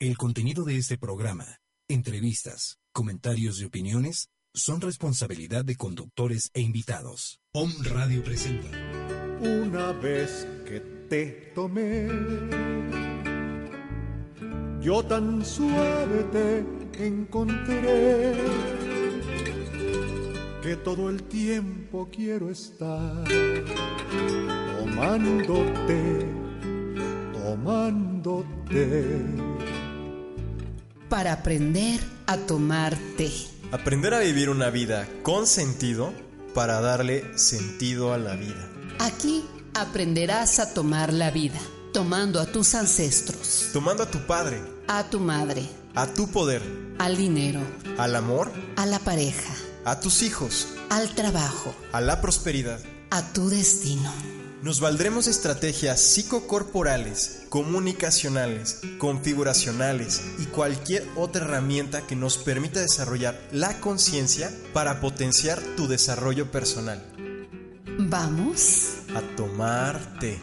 [0.00, 7.40] El contenido de este programa, entrevistas, comentarios y opiniones son responsabilidad de conductores e invitados.
[7.52, 8.70] Om Radio presenta.
[9.40, 12.08] Una vez que te tomé,
[14.82, 18.34] yo tan suave te encontré
[20.60, 23.24] que todo el tiempo quiero estar
[24.76, 26.26] tomándote,
[27.32, 29.53] tomándote
[31.08, 33.30] para aprender a tomar té.
[33.72, 36.12] Aprender a vivir una vida con sentido
[36.54, 38.68] para darle sentido a la vida.
[39.00, 41.58] Aquí aprenderás a tomar la vida,
[41.92, 43.70] tomando a tus ancestros.
[43.72, 44.62] Tomando a tu padre.
[44.86, 45.68] A tu madre.
[45.94, 46.62] A tu poder.
[46.98, 47.60] Al dinero.
[47.98, 48.52] Al amor.
[48.76, 49.54] A la pareja.
[49.84, 50.68] A tus hijos.
[50.90, 51.74] Al trabajo.
[51.92, 52.80] A la prosperidad.
[53.10, 54.12] A tu destino.
[54.64, 63.38] Nos valdremos de estrategias psicocorporales, comunicacionales, configuracionales y cualquier otra herramienta que nos permita desarrollar
[63.52, 67.04] la conciencia para potenciar tu desarrollo personal.
[68.08, 70.40] Vamos a tomarte.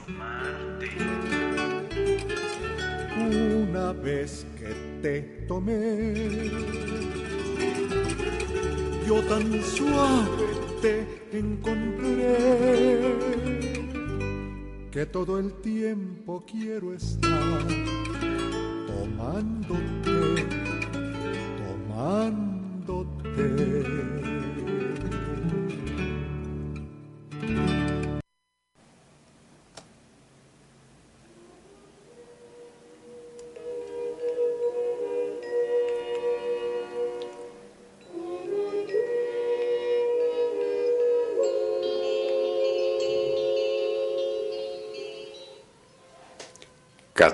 [3.18, 6.52] Una vez que te tomé,
[9.08, 10.46] yo tan suave
[10.80, 11.08] te
[11.40, 12.42] encontré
[14.92, 17.66] que todo el tiempo quiero estar
[18.88, 20.46] tomándote,
[21.88, 23.81] tomándote.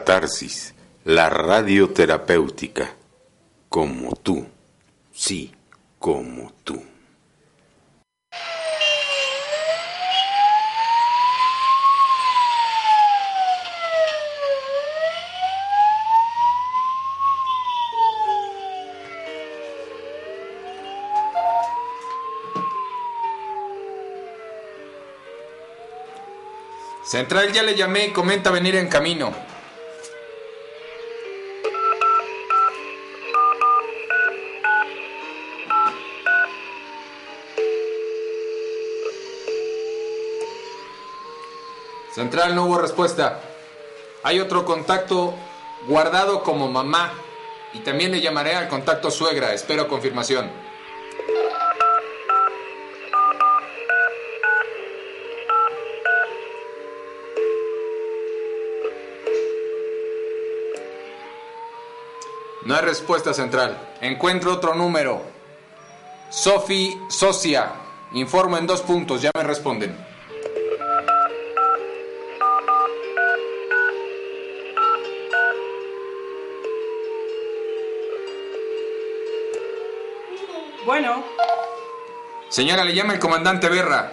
[0.07, 0.73] Catarsis,
[1.03, 2.93] la radioterapéutica,
[3.67, 4.47] como tú,
[5.11, 5.53] sí,
[5.99, 6.81] como tú.
[27.03, 29.46] Central ya le llamé comenta venir en camino.
[42.17, 43.39] Central, no hubo respuesta.
[44.23, 45.35] Hay otro contacto
[45.87, 47.13] guardado como mamá.
[47.73, 49.53] Y también le llamaré al contacto suegra.
[49.53, 50.49] Espero confirmación.
[62.65, 63.77] No hay respuesta central.
[64.01, 65.21] Encuentro otro número.
[66.31, 67.73] Sofi Socia.
[68.13, 69.21] Informo en dos puntos.
[69.21, 70.06] Ya me responden.
[80.87, 81.21] Bueno.
[82.47, 84.09] Señora, le llama el comandante Berra.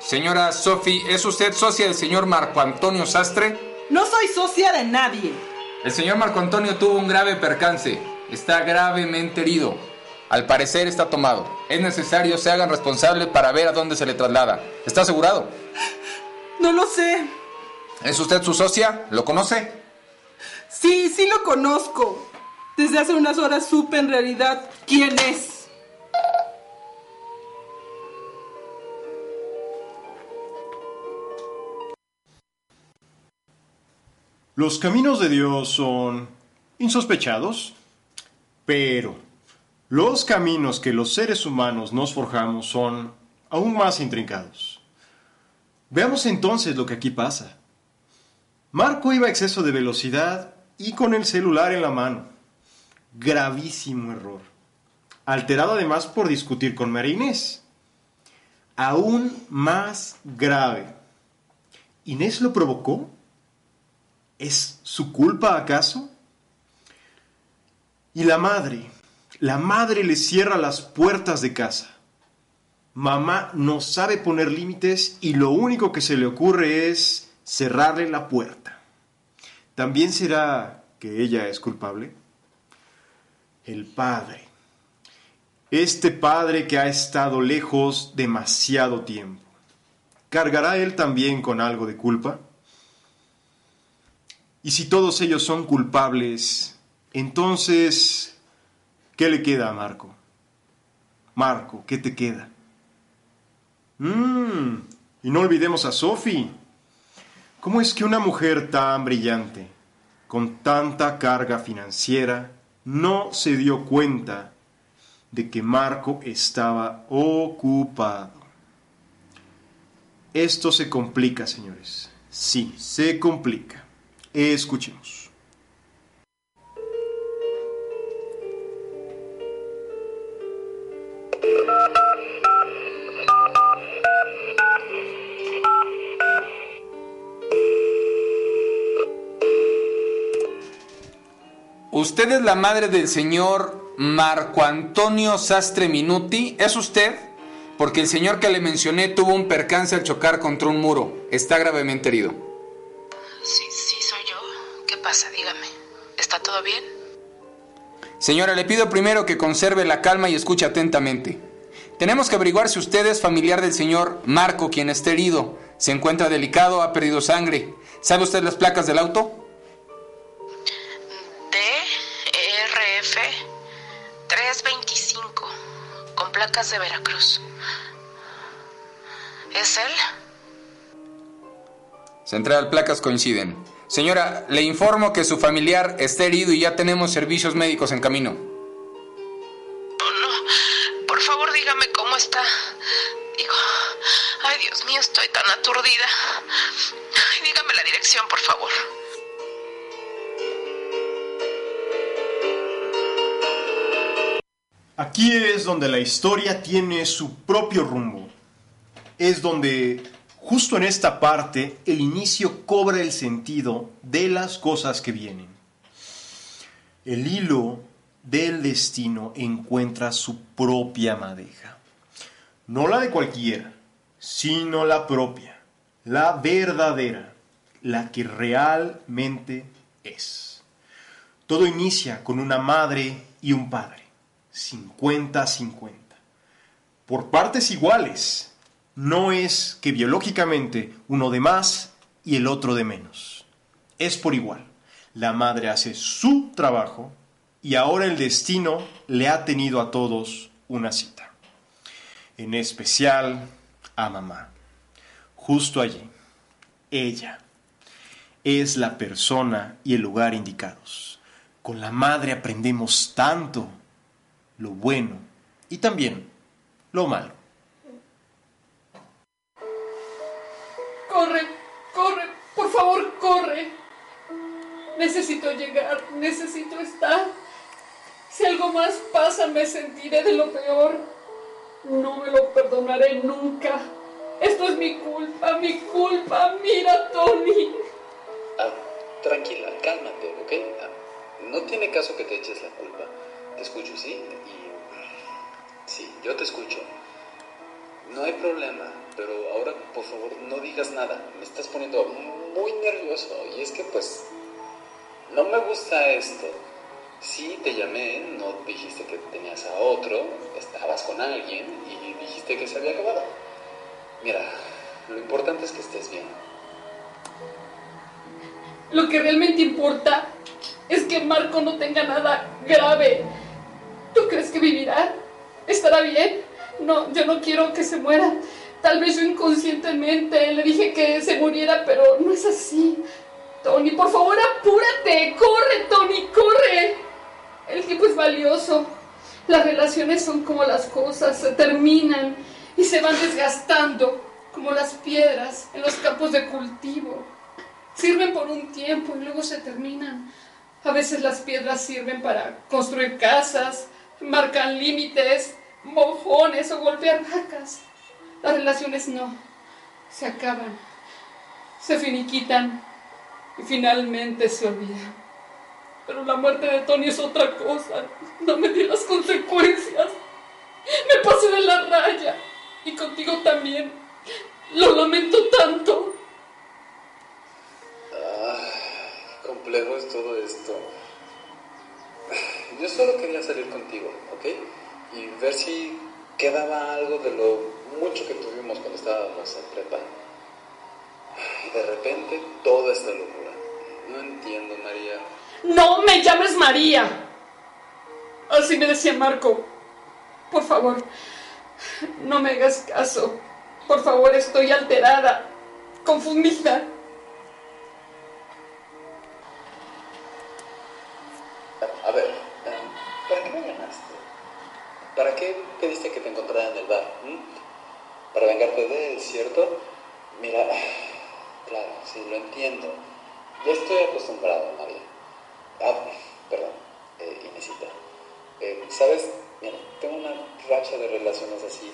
[0.00, 3.76] Señora Sofi, ¿es usted socia del señor Marco Antonio Sastre?
[3.88, 5.32] No soy socia de nadie.
[5.84, 7.96] El señor Marco Antonio tuvo un grave percance.
[8.28, 9.76] Está gravemente herido.
[10.30, 11.46] Al parecer está tomado.
[11.68, 14.60] Es necesario se hagan responsable para ver a dónde se le traslada.
[14.84, 15.48] ¿Está asegurado?
[16.58, 17.24] No lo sé.
[18.02, 19.06] ¿Es usted su socia?
[19.10, 19.70] ¿Lo conoce?
[20.68, 22.31] Sí, sí lo conozco.
[22.76, 25.68] Desde hace unas horas supe en realidad quién es.
[34.54, 36.28] Los caminos de Dios son
[36.78, 37.74] insospechados,
[38.66, 39.16] pero
[39.88, 43.12] los caminos que los seres humanos nos forjamos son
[43.50, 44.80] aún más intrincados.
[45.90, 47.58] Veamos entonces lo que aquí pasa.
[48.72, 52.31] Marco iba a exceso de velocidad y con el celular en la mano.
[53.14, 54.40] Gravísimo error.
[55.24, 57.62] Alterado además por discutir con María Inés.
[58.76, 60.94] Aún más grave.
[62.04, 63.10] ¿Inés lo provocó?
[64.38, 66.10] ¿Es su culpa acaso?
[68.14, 68.90] Y la madre,
[69.38, 71.96] la madre le cierra las puertas de casa.
[72.94, 78.28] Mamá no sabe poner límites y lo único que se le ocurre es cerrarle la
[78.28, 78.80] puerta.
[79.74, 82.21] ¿También será que ella es culpable?
[83.64, 84.48] El padre.
[85.70, 89.42] Este padre que ha estado lejos demasiado tiempo.
[90.28, 92.38] ¿Cargará él también con algo de culpa?
[94.62, 96.78] Y si todos ellos son culpables,
[97.12, 98.36] entonces,
[99.16, 100.14] ¿qué le queda a Marco?
[101.34, 102.48] Marco, ¿qué te queda?
[103.98, 104.76] Mmm,
[105.22, 106.50] y no olvidemos a Sophie.
[107.60, 109.68] ¿Cómo es que una mujer tan brillante,
[110.26, 112.50] con tanta carga financiera,
[112.84, 114.52] no se dio cuenta
[115.30, 118.42] de que Marco estaba ocupado?
[120.34, 122.10] Esto se complica, señores.
[122.30, 123.84] Sí, se complica.
[124.32, 125.21] Escuchemos.
[142.02, 146.56] ¿Usted es la madre del señor Marco Antonio Sastre Minuti?
[146.58, 147.14] ¿Es usted?
[147.78, 151.28] Porque el señor que le mencioné tuvo un percance al chocar contra un muro.
[151.30, 152.32] Está gravemente herido.
[153.44, 154.36] Sí, sí, soy yo.
[154.84, 155.30] ¿Qué pasa?
[155.30, 155.68] Dígame.
[156.18, 156.82] ¿Está todo bien?
[158.18, 161.38] Señora, le pido primero que conserve la calma y escuche atentamente.
[162.00, 165.56] Tenemos que averiguar si usted es familiar del señor Marco, quien está herido.
[165.78, 167.72] Se encuentra delicado, ha perdido sangre.
[168.00, 169.41] ¿Sabe usted las placas del auto?
[176.42, 177.40] Placas de Veracruz.
[179.54, 179.92] ¿Es él?
[182.24, 183.56] Central, placas coinciden.
[183.86, 188.30] Señora, le informo que su familiar está herido y ya tenemos servicios médicos en camino.
[190.00, 192.42] Oh, no, por favor dígame cómo está.
[193.38, 193.54] Digo,
[194.42, 196.06] ay Dios mío, estoy tan aturdida.
[197.44, 199.01] dígame la dirección, por favor.
[204.96, 208.28] Aquí es donde la historia tiene su propio rumbo.
[209.16, 210.02] Es donde,
[210.36, 215.48] justo en esta parte, el inicio cobra el sentido de las cosas que vienen.
[217.06, 217.80] El hilo
[218.22, 221.78] del destino encuentra su propia madeja.
[222.66, 223.72] No la de cualquiera,
[224.18, 225.58] sino la propia,
[226.04, 227.32] la verdadera,
[227.80, 229.64] la que realmente
[230.04, 230.62] es.
[231.46, 234.01] Todo inicia con una madre y un padre
[234.52, 235.90] 50-50.
[237.06, 238.52] Por partes iguales.
[238.94, 241.92] No es que biológicamente uno de más
[242.24, 243.46] y el otro de menos.
[243.98, 244.64] Es por igual.
[245.14, 247.12] La madre hace su trabajo
[247.62, 251.32] y ahora el destino le ha tenido a todos una cita.
[252.36, 253.48] En especial
[253.96, 254.48] a mamá.
[255.36, 256.02] Justo allí.
[256.90, 257.38] Ella
[258.44, 261.20] es la persona y el lugar indicados.
[261.62, 263.68] Con la madre aprendemos tanto
[264.62, 265.16] lo bueno
[265.68, 266.30] y también
[266.92, 267.32] lo malo.
[271.10, 271.42] Corre,
[271.92, 272.22] corre,
[272.54, 273.72] por favor, corre.
[274.98, 277.26] Necesito llegar, necesito estar.
[278.30, 280.96] Si algo más pasa, me sentiré de lo peor.
[281.84, 283.80] No me lo perdonaré nunca.
[284.40, 286.56] Esto es mi culpa, mi culpa.
[286.62, 287.74] Mira, Tony.
[288.60, 288.70] Ah,
[289.22, 290.52] tranquila, cálmate, ¿ok?
[290.82, 290.88] Ah,
[291.48, 293.04] no tiene caso que te eches la culpa.
[293.56, 294.12] Te escucho, ¿sí?
[294.12, 294.61] Y
[295.92, 296.78] sí, yo te escucho.
[298.14, 301.22] No hay problema, pero ahora por favor no digas nada.
[301.38, 302.04] Me estás poniendo
[302.54, 304.24] muy nervioso y es que pues
[305.34, 306.46] no me gusta esto.
[307.20, 310.24] Sí, te llamé, no dijiste que tenías a otro,
[310.58, 313.22] estabas con alguien y dijiste que se había acabado.
[314.24, 314.40] Mira,
[315.08, 316.26] lo importante es que estés bien.
[318.90, 320.26] Lo que realmente importa
[320.88, 323.22] es que Marco no tenga nada grave.
[324.14, 325.21] ¿Tú crees que vivirá?
[325.72, 326.42] ¿Estará bien?
[326.80, 328.34] No, yo no quiero que se muera.
[328.82, 333.02] Tal vez yo inconscientemente le dije que se muriera, pero no es así.
[333.64, 335.34] Tony, por favor, apúrate.
[335.38, 336.96] Corre, Tony, corre.
[337.68, 338.86] El tiempo es valioso.
[339.48, 342.36] Las relaciones son como las cosas, se terminan
[342.76, 344.20] y se van desgastando,
[344.52, 347.24] como las piedras en los campos de cultivo.
[347.94, 350.30] Sirven por un tiempo y luego se terminan.
[350.84, 353.88] A veces las piedras sirven para construir casas,
[354.20, 357.82] marcan límites, mojones o golpear vacas.
[358.42, 359.34] Las relaciones no,
[360.10, 360.76] se acaban,
[361.80, 362.82] se finiquitan
[363.58, 365.14] y finalmente se olvidan.
[366.06, 368.04] Pero la muerte de Tony es otra cosa.
[368.40, 370.08] No me di las consecuencias.
[371.08, 372.36] Me pasé de la raya.
[372.84, 373.92] Y contigo también.
[374.74, 376.16] Lo lamento tanto.
[379.46, 380.76] Complejo es todo esto.
[382.80, 384.44] Yo solo quería salir contigo, ¿ok?
[385.12, 385.98] Y ver si
[386.38, 387.60] quedaba algo de lo
[388.00, 389.98] mucho que tuvimos cuando estábamos en prepa.
[391.66, 393.50] Y de repente toda esta locura.
[394.08, 395.20] No entiendo, María.
[395.62, 397.28] No me llames María.
[398.48, 399.64] Así me decía Marco.
[400.50, 401.02] Por favor,
[402.22, 403.38] no me hagas caso.
[403.88, 405.48] Por favor, estoy alterada,
[406.04, 406.84] confundida.
[415.22, 417.04] ¿Para qué pediste que te encontrara en el bar?
[417.22, 418.34] ¿Mm?
[418.34, 419.68] Para vengarte de él, ¿cierto?
[420.40, 420.66] Mira,
[421.68, 422.88] claro, sí, lo entiendo.
[423.64, 424.98] Ya estoy acostumbrado, María.
[425.80, 425.94] Ah,
[426.50, 426.72] perdón,
[427.20, 427.86] eh, Inesita.
[428.58, 429.30] Eh, ¿Sabes?
[429.60, 430.34] Mira, tengo una
[430.68, 431.92] racha de relaciones así.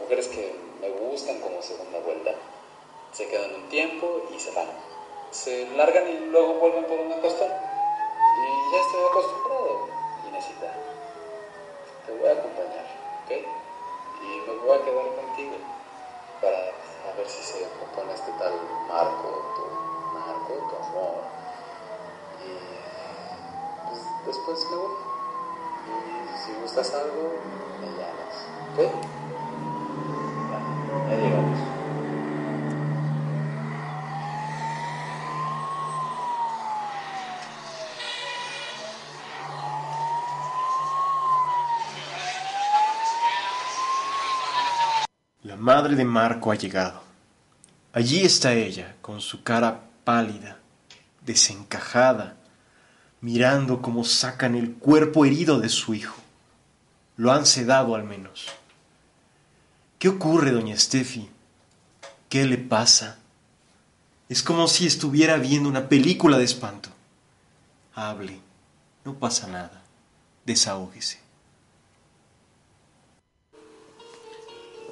[0.00, 2.34] Mujeres que me gustan como segunda vuelta.
[3.12, 4.70] Se quedan un tiempo y se van.
[5.32, 7.50] Se largan y luego vuelven por una costón.
[7.50, 9.88] Y ya estoy acostumbrado,
[10.30, 10.93] Inesita.
[12.06, 12.86] Te voy a acompañar,
[13.24, 13.30] ¿ok?
[14.22, 15.56] Y me voy a quedar contigo
[16.40, 18.52] para a ver si se compone este tal
[18.88, 21.24] Marco, tu Marco, tu amor.
[22.44, 22.50] Y
[23.88, 24.92] pues, después me voy.
[25.86, 27.32] Y si gustas algo,
[27.80, 28.34] me llamas,
[28.72, 28.78] ¿ok?
[30.50, 31.58] Ya, ya llegamos.
[45.44, 47.02] La madre de Marco ha llegado.
[47.92, 50.60] Allí está ella, con su cara pálida,
[51.26, 52.36] desencajada,
[53.20, 56.16] mirando cómo sacan el cuerpo herido de su hijo.
[57.16, 58.46] Lo han sedado al menos.
[59.98, 61.28] ¿Qué ocurre, doña Steffi?
[62.28, 63.18] ¿Qué le pasa?
[64.28, 66.90] Es como si estuviera viendo una película de espanto.
[67.96, 68.38] Hable,
[69.04, 69.82] no pasa nada.
[70.46, 71.23] Desahógese.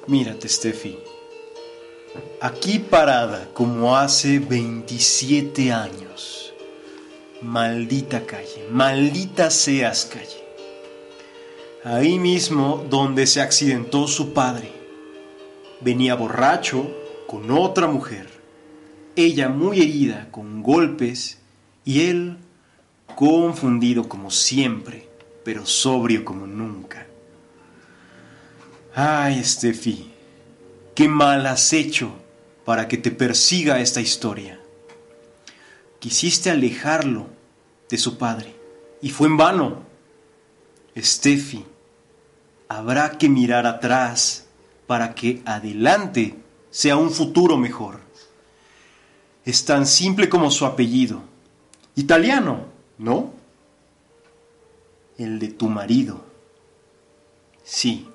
[0.05, 0.97] Mírate, Steffi.
[2.41, 6.53] Aquí parada como hace 27 años.
[7.41, 10.43] Maldita calle, maldita seas calle.
[11.85, 14.73] Ahí mismo donde se accidentó su padre.
[15.79, 16.85] Venía borracho
[17.25, 18.27] con otra mujer.
[19.15, 21.39] Ella muy herida con golpes
[21.85, 22.39] y él
[23.15, 25.07] confundido como siempre,
[25.45, 27.07] pero sobrio como nunca.
[28.95, 30.07] Ay, Steffi,
[30.93, 32.11] qué mal has hecho
[32.63, 34.59] para que te persiga esta historia.
[35.97, 37.25] Quisiste alejarlo
[37.89, 38.55] de su padre
[39.01, 39.81] y fue en vano.
[40.95, 41.65] Steffi,
[42.67, 44.45] habrá que mirar atrás
[44.85, 46.35] para que adelante
[46.69, 47.99] sea un futuro mejor.
[49.43, 51.23] Es tan simple como su apellido.
[51.95, 52.67] Italiano,
[52.99, 53.33] ¿no?
[55.17, 56.23] El de tu marido.
[57.63, 58.07] Sí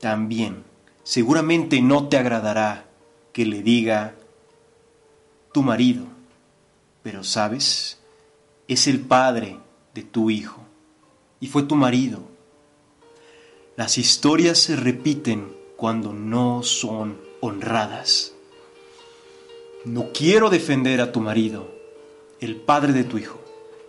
[0.00, 0.64] también
[1.06, 2.88] seguramente no te agradará
[3.32, 4.16] que le diga
[5.52, 6.04] tu marido,
[7.04, 7.98] pero sabes,
[8.66, 9.60] es el padre
[9.94, 10.60] de tu hijo
[11.38, 12.22] y fue tu marido.
[13.76, 18.32] Las historias se repiten cuando no son honradas.
[19.84, 21.70] No quiero defender a tu marido,
[22.40, 23.38] el padre de tu hijo.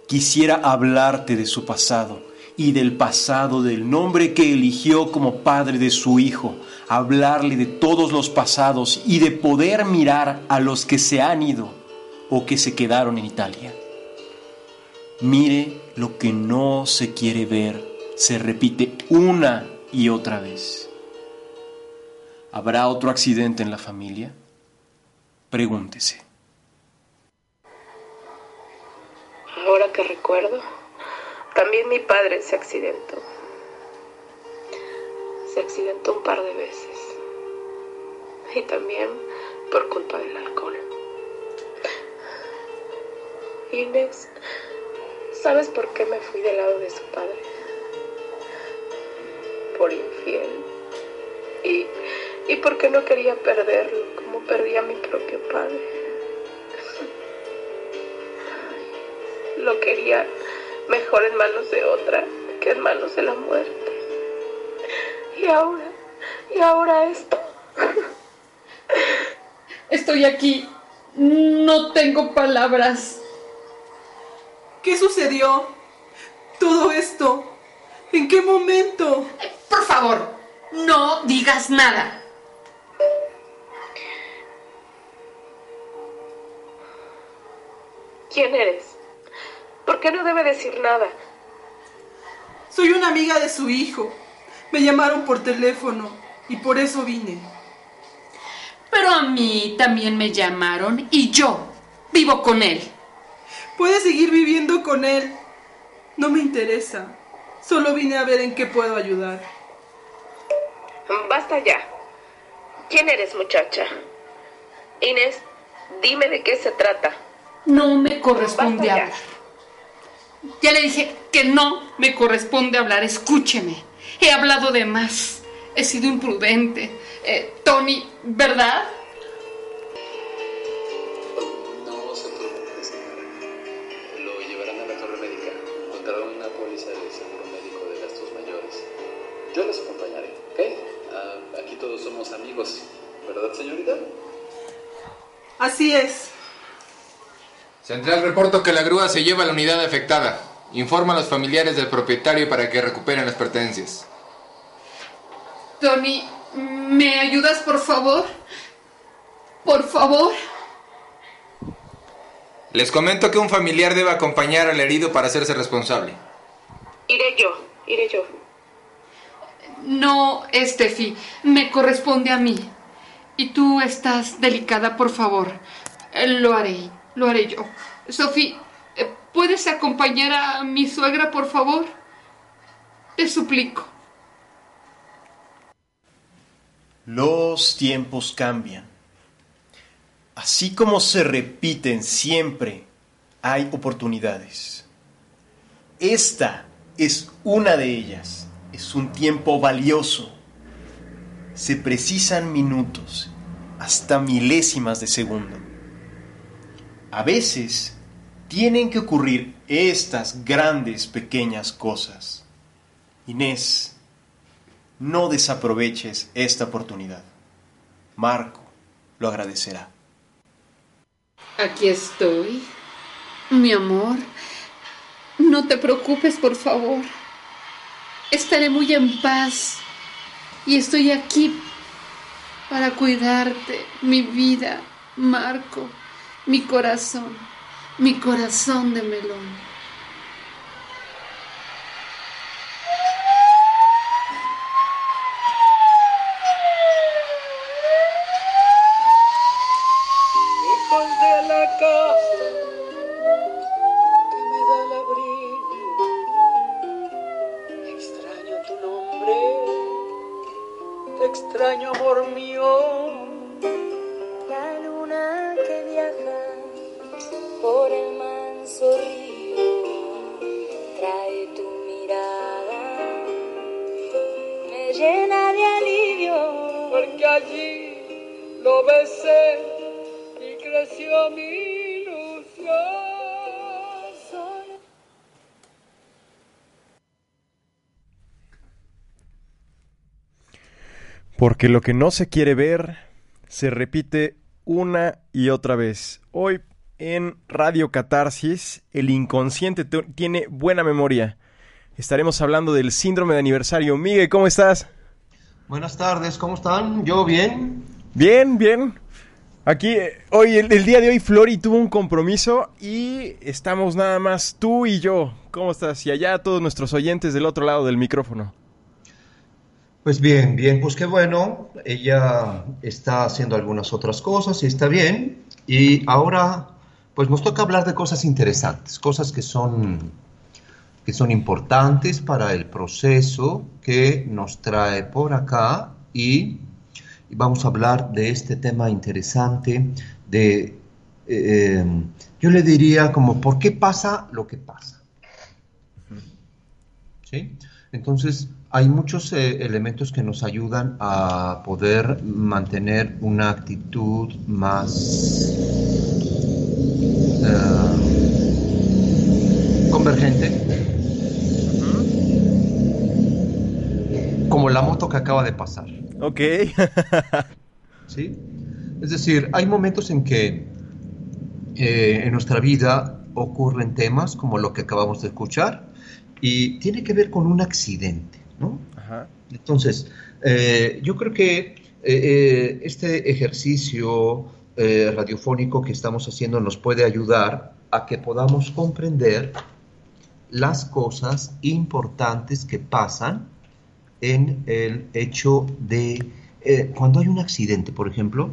[0.08, 2.27] Quisiera hablarte de su pasado
[2.58, 6.56] y del pasado del nombre que eligió como padre de su hijo,
[6.88, 11.70] hablarle de todos los pasados y de poder mirar a los que se han ido
[12.32, 13.74] o que se quedaron en Italia.
[15.22, 20.90] Mire lo que no se quiere ver, se repite una y otra vez.
[22.52, 24.34] ¿Habrá otro accidente en la familia?
[25.52, 26.24] Pregúntese.
[29.66, 30.62] Ahora que recuerdo,
[31.58, 33.18] también mi padre se accidentó.
[35.52, 37.16] Se accidentó un par de veces.
[38.54, 39.10] Y también
[39.72, 40.78] por culpa del alcohol.
[43.72, 44.30] Inés,
[45.34, 47.40] ¿sabes por qué me fui del lado de su padre?
[49.80, 50.64] Por infiel.
[51.64, 51.88] Y,
[52.50, 55.82] y porque no quería perderlo como perdí a mi propio padre.
[59.58, 60.28] Lo quería
[60.90, 62.24] mejor en manos de otra
[62.62, 63.92] que en manos de la muerte.
[65.38, 65.86] Y ahora,
[66.54, 67.40] y ahora esto.
[69.90, 70.70] Estoy aquí.
[71.16, 73.22] No tengo palabras.
[74.84, 75.78] ¿Qué sucedió?
[76.60, 77.44] todo esto?
[78.12, 79.26] ¿En qué momento?
[79.70, 80.20] Por favor,
[80.72, 82.24] no digas nada.
[88.34, 88.97] ¿Quién eres?
[90.08, 91.06] ¿Por qué no debe decir nada?
[92.70, 94.10] Soy una amiga de su hijo.
[94.72, 96.10] Me llamaron por teléfono
[96.48, 97.38] y por eso vine.
[98.90, 101.60] Pero a mí también me llamaron y yo
[102.14, 102.82] vivo con él.
[103.78, 105.36] Puede seguir viviendo con él.
[106.16, 107.08] No me interesa.
[107.62, 109.42] Solo vine a ver en qué puedo ayudar.
[111.30, 111.86] Basta ya.
[112.90, 113.84] ¿Quién eres, muchacha?
[115.02, 115.38] Inés,
[116.02, 117.14] dime de qué se trata.
[117.66, 119.12] No me corresponde hablar.
[120.62, 123.04] Ya le dije que no me corresponde hablar.
[123.04, 123.76] Escúcheme.
[124.20, 125.42] He hablado de más.
[125.76, 126.90] He sido imprudente.
[127.24, 128.84] Eh, Tony, ¿verdad?
[131.86, 133.24] No se preocupe, señora.
[134.24, 135.52] Lo llevarán a la torre médica.
[135.88, 138.84] Encontrarán una póliza de seguro médico de gastos mayores.
[139.56, 140.60] Yo les acompañaré, ¿ok?
[141.14, 142.82] Ah, aquí todos somos amigos,
[143.28, 143.94] ¿verdad, señorita?
[145.60, 146.37] Así es.
[147.88, 150.42] Central reporto que la grúa se lleva a la unidad afectada.
[150.74, 154.06] Informa a los familiares del propietario para que recuperen las pertenencias.
[155.80, 158.26] Tony, ¿me ayudas, por favor?
[159.64, 160.34] Por favor.
[162.74, 166.14] Les comento que un familiar debe acompañar al herido para hacerse responsable.
[167.08, 168.26] Iré yo, iré yo.
[169.84, 172.70] No, Steffi, me corresponde a mí.
[173.38, 175.54] Y tú estás delicada, por favor.
[176.26, 177.66] Lo haré, lo haré yo.
[178.08, 178.56] Sophie,
[178.96, 181.86] eh, ¿puedes acompañar a mi suegra, por favor?
[183.18, 183.86] Te suplico.
[187.08, 188.86] Los tiempos cambian.
[190.36, 192.84] Así como se repiten siempre,
[193.42, 194.86] hay oportunidades.
[196.00, 196.66] Esta
[196.98, 198.48] es una de ellas.
[198.72, 200.32] Es un tiempo valioso.
[201.56, 203.32] Se precisan minutos,
[203.80, 205.67] hasta milésimas de segundo.
[207.12, 207.96] A veces
[208.48, 212.46] tienen que ocurrir estas grandes pequeñas cosas.
[213.28, 213.96] Inés,
[215.00, 217.24] no desaproveches esta oportunidad.
[218.16, 218.62] Marco
[219.20, 219.90] lo agradecerá.
[221.58, 222.64] Aquí estoy.
[223.50, 224.18] Mi amor,
[225.38, 227.02] no te preocupes, por favor.
[228.32, 229.78] Estaré muy en paz
[230.66, 231.58] y estoy aquí
[232.70, 234.82] para cuidarte, mi vida,
[235.16, 235.90] Marco,
[236.48, 237.38] mi corazón,
[237.98, 239.46] mi corazón de melón.
[250.64, 251.68] Lejos de la
[278.88, 279.60] besé
[280.40, 281.42] y creció mi
[282.02, 282.78] ilusión.
[291.38, 292.98] Porque lo que no se quiere ver
[293.48, 296.22] se repite una y otra vez.
[296.32, 296.62] Hoy
[296.98, 301.38] en Radio Catarsis, el inconsciente te- tiene buena memoria.
[301.96, 303.98] Estaremos hablando del síndrome de aniversario.
[303.98, 304.88] Miguel, ¿cómo estás?
[305.68, 307.06] Buenas tardes, ¿cómo están?
[307.06, 307.84] ¿Yo bien?
[308.18, 308.96] Bien, bien.
[309.64, 314.56] Aquí, eh, hoy, el, día de hoy, Flori tuvo un compromiso y estamos nada más
[314.58, 315.36] tú y yo.
[315.52, 316.04] ¿Cómo estás?
[316.08, 318.56] Y allá todos nuestros oyentes del otro lado del micrófono.
[320.04, 321.70] Pues bien, bien, pues qué bueno.
[321.86, 325.44] Ella está haciendo algunas otras cosas y está bien.
[325.68, 326.70] Y ahora,
[327.14, 330.12] pues nos toca hablar de cosas interesantes, cosas que son,
[331.06, 336.62] que son importantes para el proceso que nos trae por acá y
[337.30, 339.86] y vamos a hablar de este tema interesante
[340.30, 340.78] de,
[341.28, 341.86] eh,
[342.40, 345.02] yo le diría como, ¿por qué pasa lo que pasa?
[347.30, 347.52] ¿Sí?
[347.92, 355.52] Entonces, hay muchos eh, elementos que nos ayudan a poder mantener una actitud más
[357.44, 358.08] eh,
[359.92, 360.52] convergente,
[364.50, 366.07] como la moto que acaba de pasar.
[366.20, 366.42] Ok.
[368.08, 368.36] ¿Sí?
[369.02, 370.66] Es decir, hay momentos en que
[371.76, 375.88] eh, en nuestra vida ocurren temas como lo que acabamos de escuchar
[376.42, 378.80] y tiene que ver con un accidente, ¿no?
[378.96, 379.28] Ajá.
[379.52, 380.12] Entonces,
[380.44, 388.06] eh, yo creo que eh, este ejercicio radiofónico que estamos haciendo nos puede ayudar a
[388.06, 389.52] que podamos comprender
[390.52, 393.48] las cosas importantes que pasan
[394.22, 398.50] en el hecho de eh, cuando hay un accidente, por ejemplo,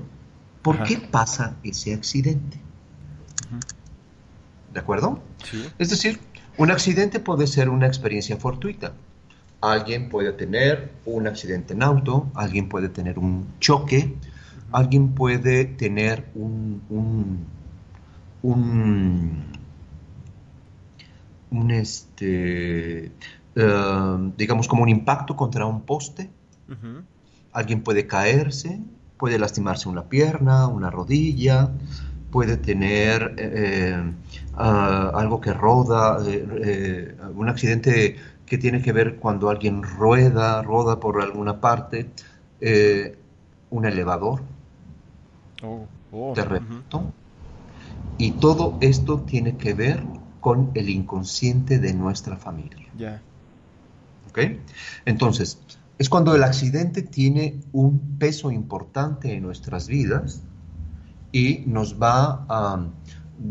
[0.63, 0.85] ¿por Ajá.
[0.85, 2.59] qué pasa ese accidente?
[4.73, 5.21] ¿De acuerdo?
[5.49, 5.65] Sí.
[5.79, 6.21] Es decir,
[6.59, 8.93] un accidente puede ser una experiencia fortuita.
[9.61, 14.15] Alguien puede tener un accidente en auto, alguien puede tener un choque,
[14.73, 17.47] alguien puede tener un, un,
[18.43, 19.45] un,
[21.51, 23.13] un, este,
[23.57, 26.31] eh, digamos como un impacto contra un poste,
[27.53, 28.81] alguien puede caerse,
[29.17, 31.71] puede lastimarse una pierna, una rodilla,
[32.31, 33.97] puede tener eh,
[34.55, 40.63] ah, algo que roda, eh, eh, un accidente que tiene que ver cuando alguien rueda,
[40.63, 42.11] roda por alguna parte,
[42.61, 43.17] eh,
[43.71, 44.43] un elevador,
[45.63, 47.13] Oh, oh, terremoto,
[48.19, 50.03] y todo esto tiene que ver
[50.41, 52.89] con el inconsciente de nuestra familia.
[54.35, 54.59] ¿Ok?
[55.05, 55.59] Entonces,
[55.99, 60.43] es cuando el accidente tiene un peso importante en nuestras vidas
[61.31, 62.91] y nos va am,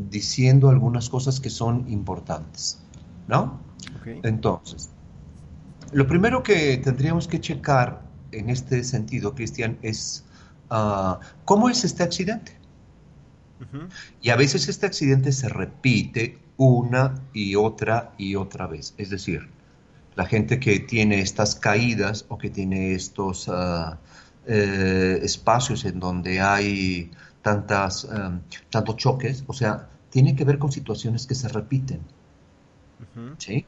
[0.10, 2.80] diciendo algunas cosas que son importantes,
[3.28, 3.62] ¿no?
[4.00, 4.08] Ok.
[4.24, 4.90] Entonces,
[5.94, 10.26] lo primero que tendríamos que checar en este sentido, Cristian, es
[10.70, 12.58] ah, cómo es este accidente.
[13.62, 13.88] Ujú.
[14.22, 18.94] Y a veces este accidente se repite una y otra y otra vez.
[18.98, 19.50] Es decir,
[20.16, 23.50] la gente que tiene estas caídas o que tiene estos
[24.46, 30.72] eh, espacios en donde hay tantas, em, tantos choques, o sea, tiene que ver con
[30.72, 32.02] situaciones que se repiten.
[33.38, 33.66] ¿sí?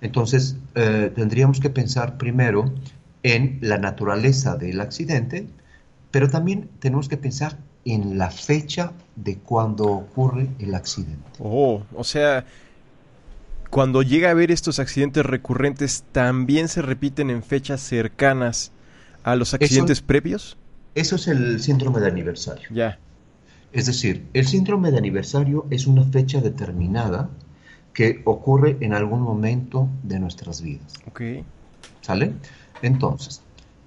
[0.00, 2.72] Entonces, eh, tendríamos que pensar primero
[3.22, 5.46] en la naturaleza del accidente,
[6.10, 11.30] pero también tenemos que pensar en la fecha de cuando ocurre el accidente.
[11.38, 12.44] Oh, o sea,
[13.76, 18.72] cuando llega a haber estos accidentes recurrentes, ¿también se repiten en fechas cercanas
[19.22, 20.56] a los accidentes previos?
[20.94, 22.66] Eso es el síndrome de aniversario.
[22.70, 22.98] Ya.
[23.74, 27.28] Es decir, el síndrome de aniversario es una fecha determinada
[27.92, 30.94] que ocurre en algún momento de nuestras vidas.
[31.06, 31.20] Ok.
[32.00, 32.32] ¿Sale?
[32.80, 33.42] Entonces,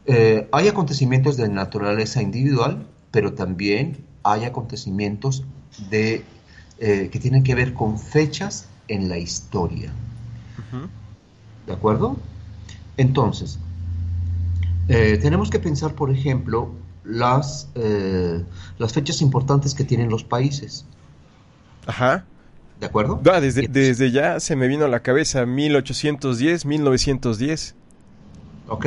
[0.05, 5.45] eh, hay acontecimientos de naturaleza individual, pero también hay acontecimientos
[5.89, 6.21] de,
[6.77, 9.91] eh, que tienen que ver con fechas en la historia.
[11.65, 12.17] ¿De acuerdo?
[12.97, 13.59] Entonces,
[14.89, 16.71] eh, tenemos que pensar, por ejemplo,
[17.05, 18.43] las, eh,
[18.77, 20.85] las fechas importantes que tienen los países.
[21.87, 22.25] Ajá.
[22.79, 23.21] ¿De acuerdo?
[23.31, 27.75] Ah, desde, desde ya se me vino a la cabeza 1810, 1910.
[28.67, 28.85] ¿Ok?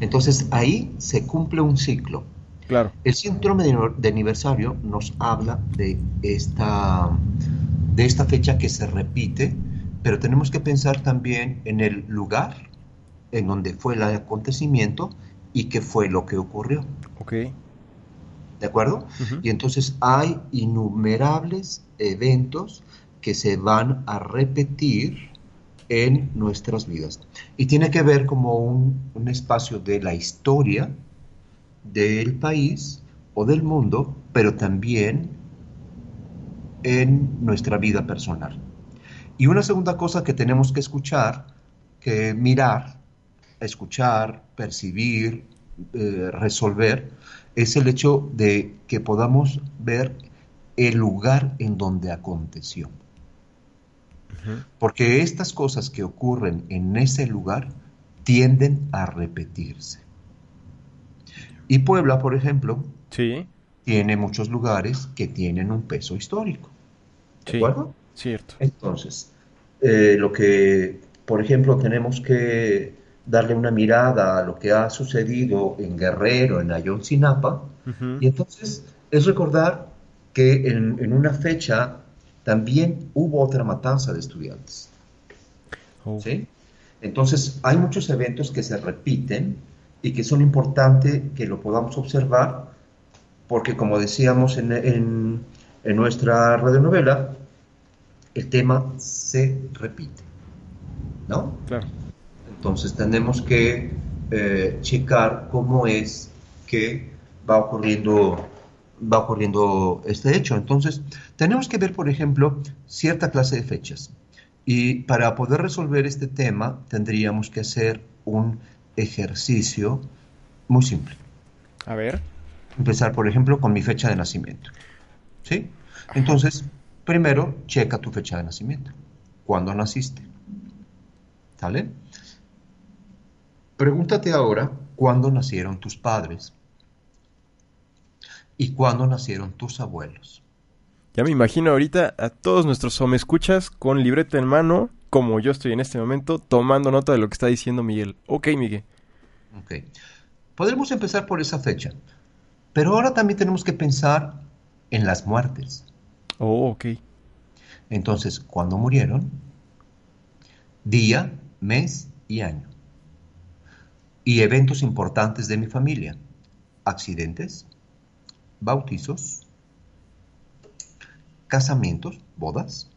[0.00, 2.24] Entonces ahí se cumple un ciclo.
[2.66, 2.92] Claro.
[3.04, 7.10] El síndrome de, de aniversario nos habla de esta,
[8.00, 9.54] de esta fecha que se repite,
[10.02, 12.70] pero tenemos que pensar también en el lugar
[13.30, 15.10] en donde fue el acontecimiento
[15.52, 16.82] y qué fue lo que ocurrió.
[17.18, 17.32] Ok.
[18.58, 19.06] ¿De acuerdo?
[19.42, 22.82] Y entonces hay innumerables eventos
[23.20, 25.32] que se van a repetir
[25.90, 27.20] en nuestras vidas.
[27.58, 30.88] Y tiene que ver como un, un espacio de la historia
[31.84, 33.02] del país
[33.34, 35.39] o del mundo, pero también
[36.82, 38.58] en nuestra vida personal.
[39.38, 41.46] Y una segunda cosa que tenemos que escuchar,
[42.00, 43.00] que mirar,
[43.60, 45.46] escuchar, percibir,
[45.92, 47.10] eh, resolver,
[47.56, 50.16] es el hecho de que podamos ver
[50.76, 52.90] el lugar en donde aconteció.
[54.78, 57.68] Porque estas cosas que ocurren en ese lugar
[58.24, 60.00] tienden a repetirse.
[61.68, 63.46] Y Puebla, por ejemplo, Sí.
[63.90, 66.70] Tiene muchos lugares que tienen un peso histórico.
[67.44, 67.56] ¿De Sí.
[67.56, 67.92] acuerdo?
[68.14, 68.54] Cierto.
[68.60, 69.32] Entonces,
[69.80, 72.94] eh, lo que, por ejemplo, tenemos que
[73.26, 78.18] darle una mirada a lo que ha sucedido en Guerrero, en Ayotzinapa, Ujú.
[78.20, 79.88] y entonces es recordar
[80.34, 81.96] que en, en una fecha
[82.44, 84.88] también hubo otra matanza de estudiantes.
[86.04, 86.20] Oh.
[86.20, 86.46] ¿sí?
[87.02, 89.56] Entonces, hay muchos eventos que se repiten
[90.00, 92.69] y que son importantes que lo podamos observar,
[93.50, 95.40] porque como decíamos en, en-
[95.82, 97.34] en nuestra radionovela,
[98.34, 100.22] el tema se repite,
[101.26, 101.56] ¿no?
[101.66, 101.88] Claro.
[102.48, 103.90] Entonces tenemos que
[104.30, 106.30] eh, checar cómo es
[106.68, 107.10] que
[107.48, 108.48] va ocurriendo,
[109.12, 110.54] va ocurriendo este hecho.
[110.54, 111.00] Entonces
[111.34, 114.10] tenemos que ver, por ejemplo, cierta clase de fechas.
[114.64, 118.60] Y para poder resolver este tema tendríamos que hacer un
[118.94, 120.00] ejercicio
[120.68, 121.16] muy simple.
[121.86, 122.20] A ver.
[122.78, 124.70] Empezar, por ejemplo, con mi fecha de nacimiento.
[125.42, 125.70] ¿Sí?
[126.14, 126.64] Entonces,
[127.04, 128.92] primero, checa tu fecha de nacimiento.
[129.44, 130.22] ¿Cuándo naciste?
[131.56, 131.90] ¿Sale?
[133.76, 136.54] Pregúntate ahora cuándo nacieron tus padres
[138.56, 140.42] y cuándo nacieron tus abuelos.
[141.14, 145.72] Ya me imagino ahorita a todos nuestros escuchas con libreta en mano, como yo estoy
[145.72, 148.16] en este momento, tomando nota de lo que está diciendo Miguel.
[148.26, 148.84] Ok, Miguel.
[149.58, 149.82] Ok.
[150.54, 151.92] Podremos empezar por esa fecha,
[152.72, 154.40] pero ahora también tenemos que pensar
[154.90, 155.84] en las muertes.
[156.38, 156.86] Oh, ok.
[157.88, 159.30] Entonces, ¿cuándo murieron?
[160.84, 162.68] Día, mes y año.
[164.24, 166.16] Y eventos importantes de mi familia.
[166.84, 167.66] Accidentes,
[168.60, 169.46] bautizos,
[171.48, 172.89] casamientos, bodas,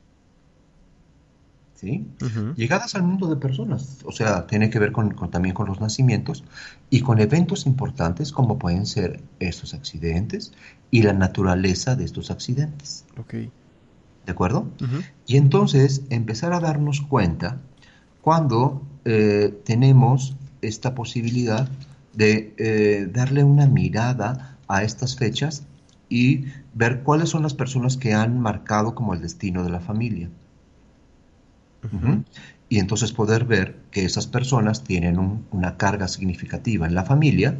[1.83, 2.07] ¿sí?
[2.55, 6.45] Llegadas al mundo de personas, o sea, tiene que ver con, también con los nacimientos
[6.89, 10.53] y con eventos importantes como pueden ser estos accidentes
[10.91, 13.05] y la naturaleza de estos accidentes.
[13.17, 13.33] Ok.
[13.33, 14.67] ¿De acuerdo?
[15.27, 17.57] Y entonces empezar a darnos cuenta
[18.21, 21.67] cuando eh, tenemos esta posibilidad
[22.13, 25.63] de eh, darle una mirada a estas fechas
[26.07, 30.29] y ver cuáles son las personas que han marcado como el destino de la familia.
[32.69, 37.57] Y entonces poder ver que esas personas tienen una carga significativa en la familia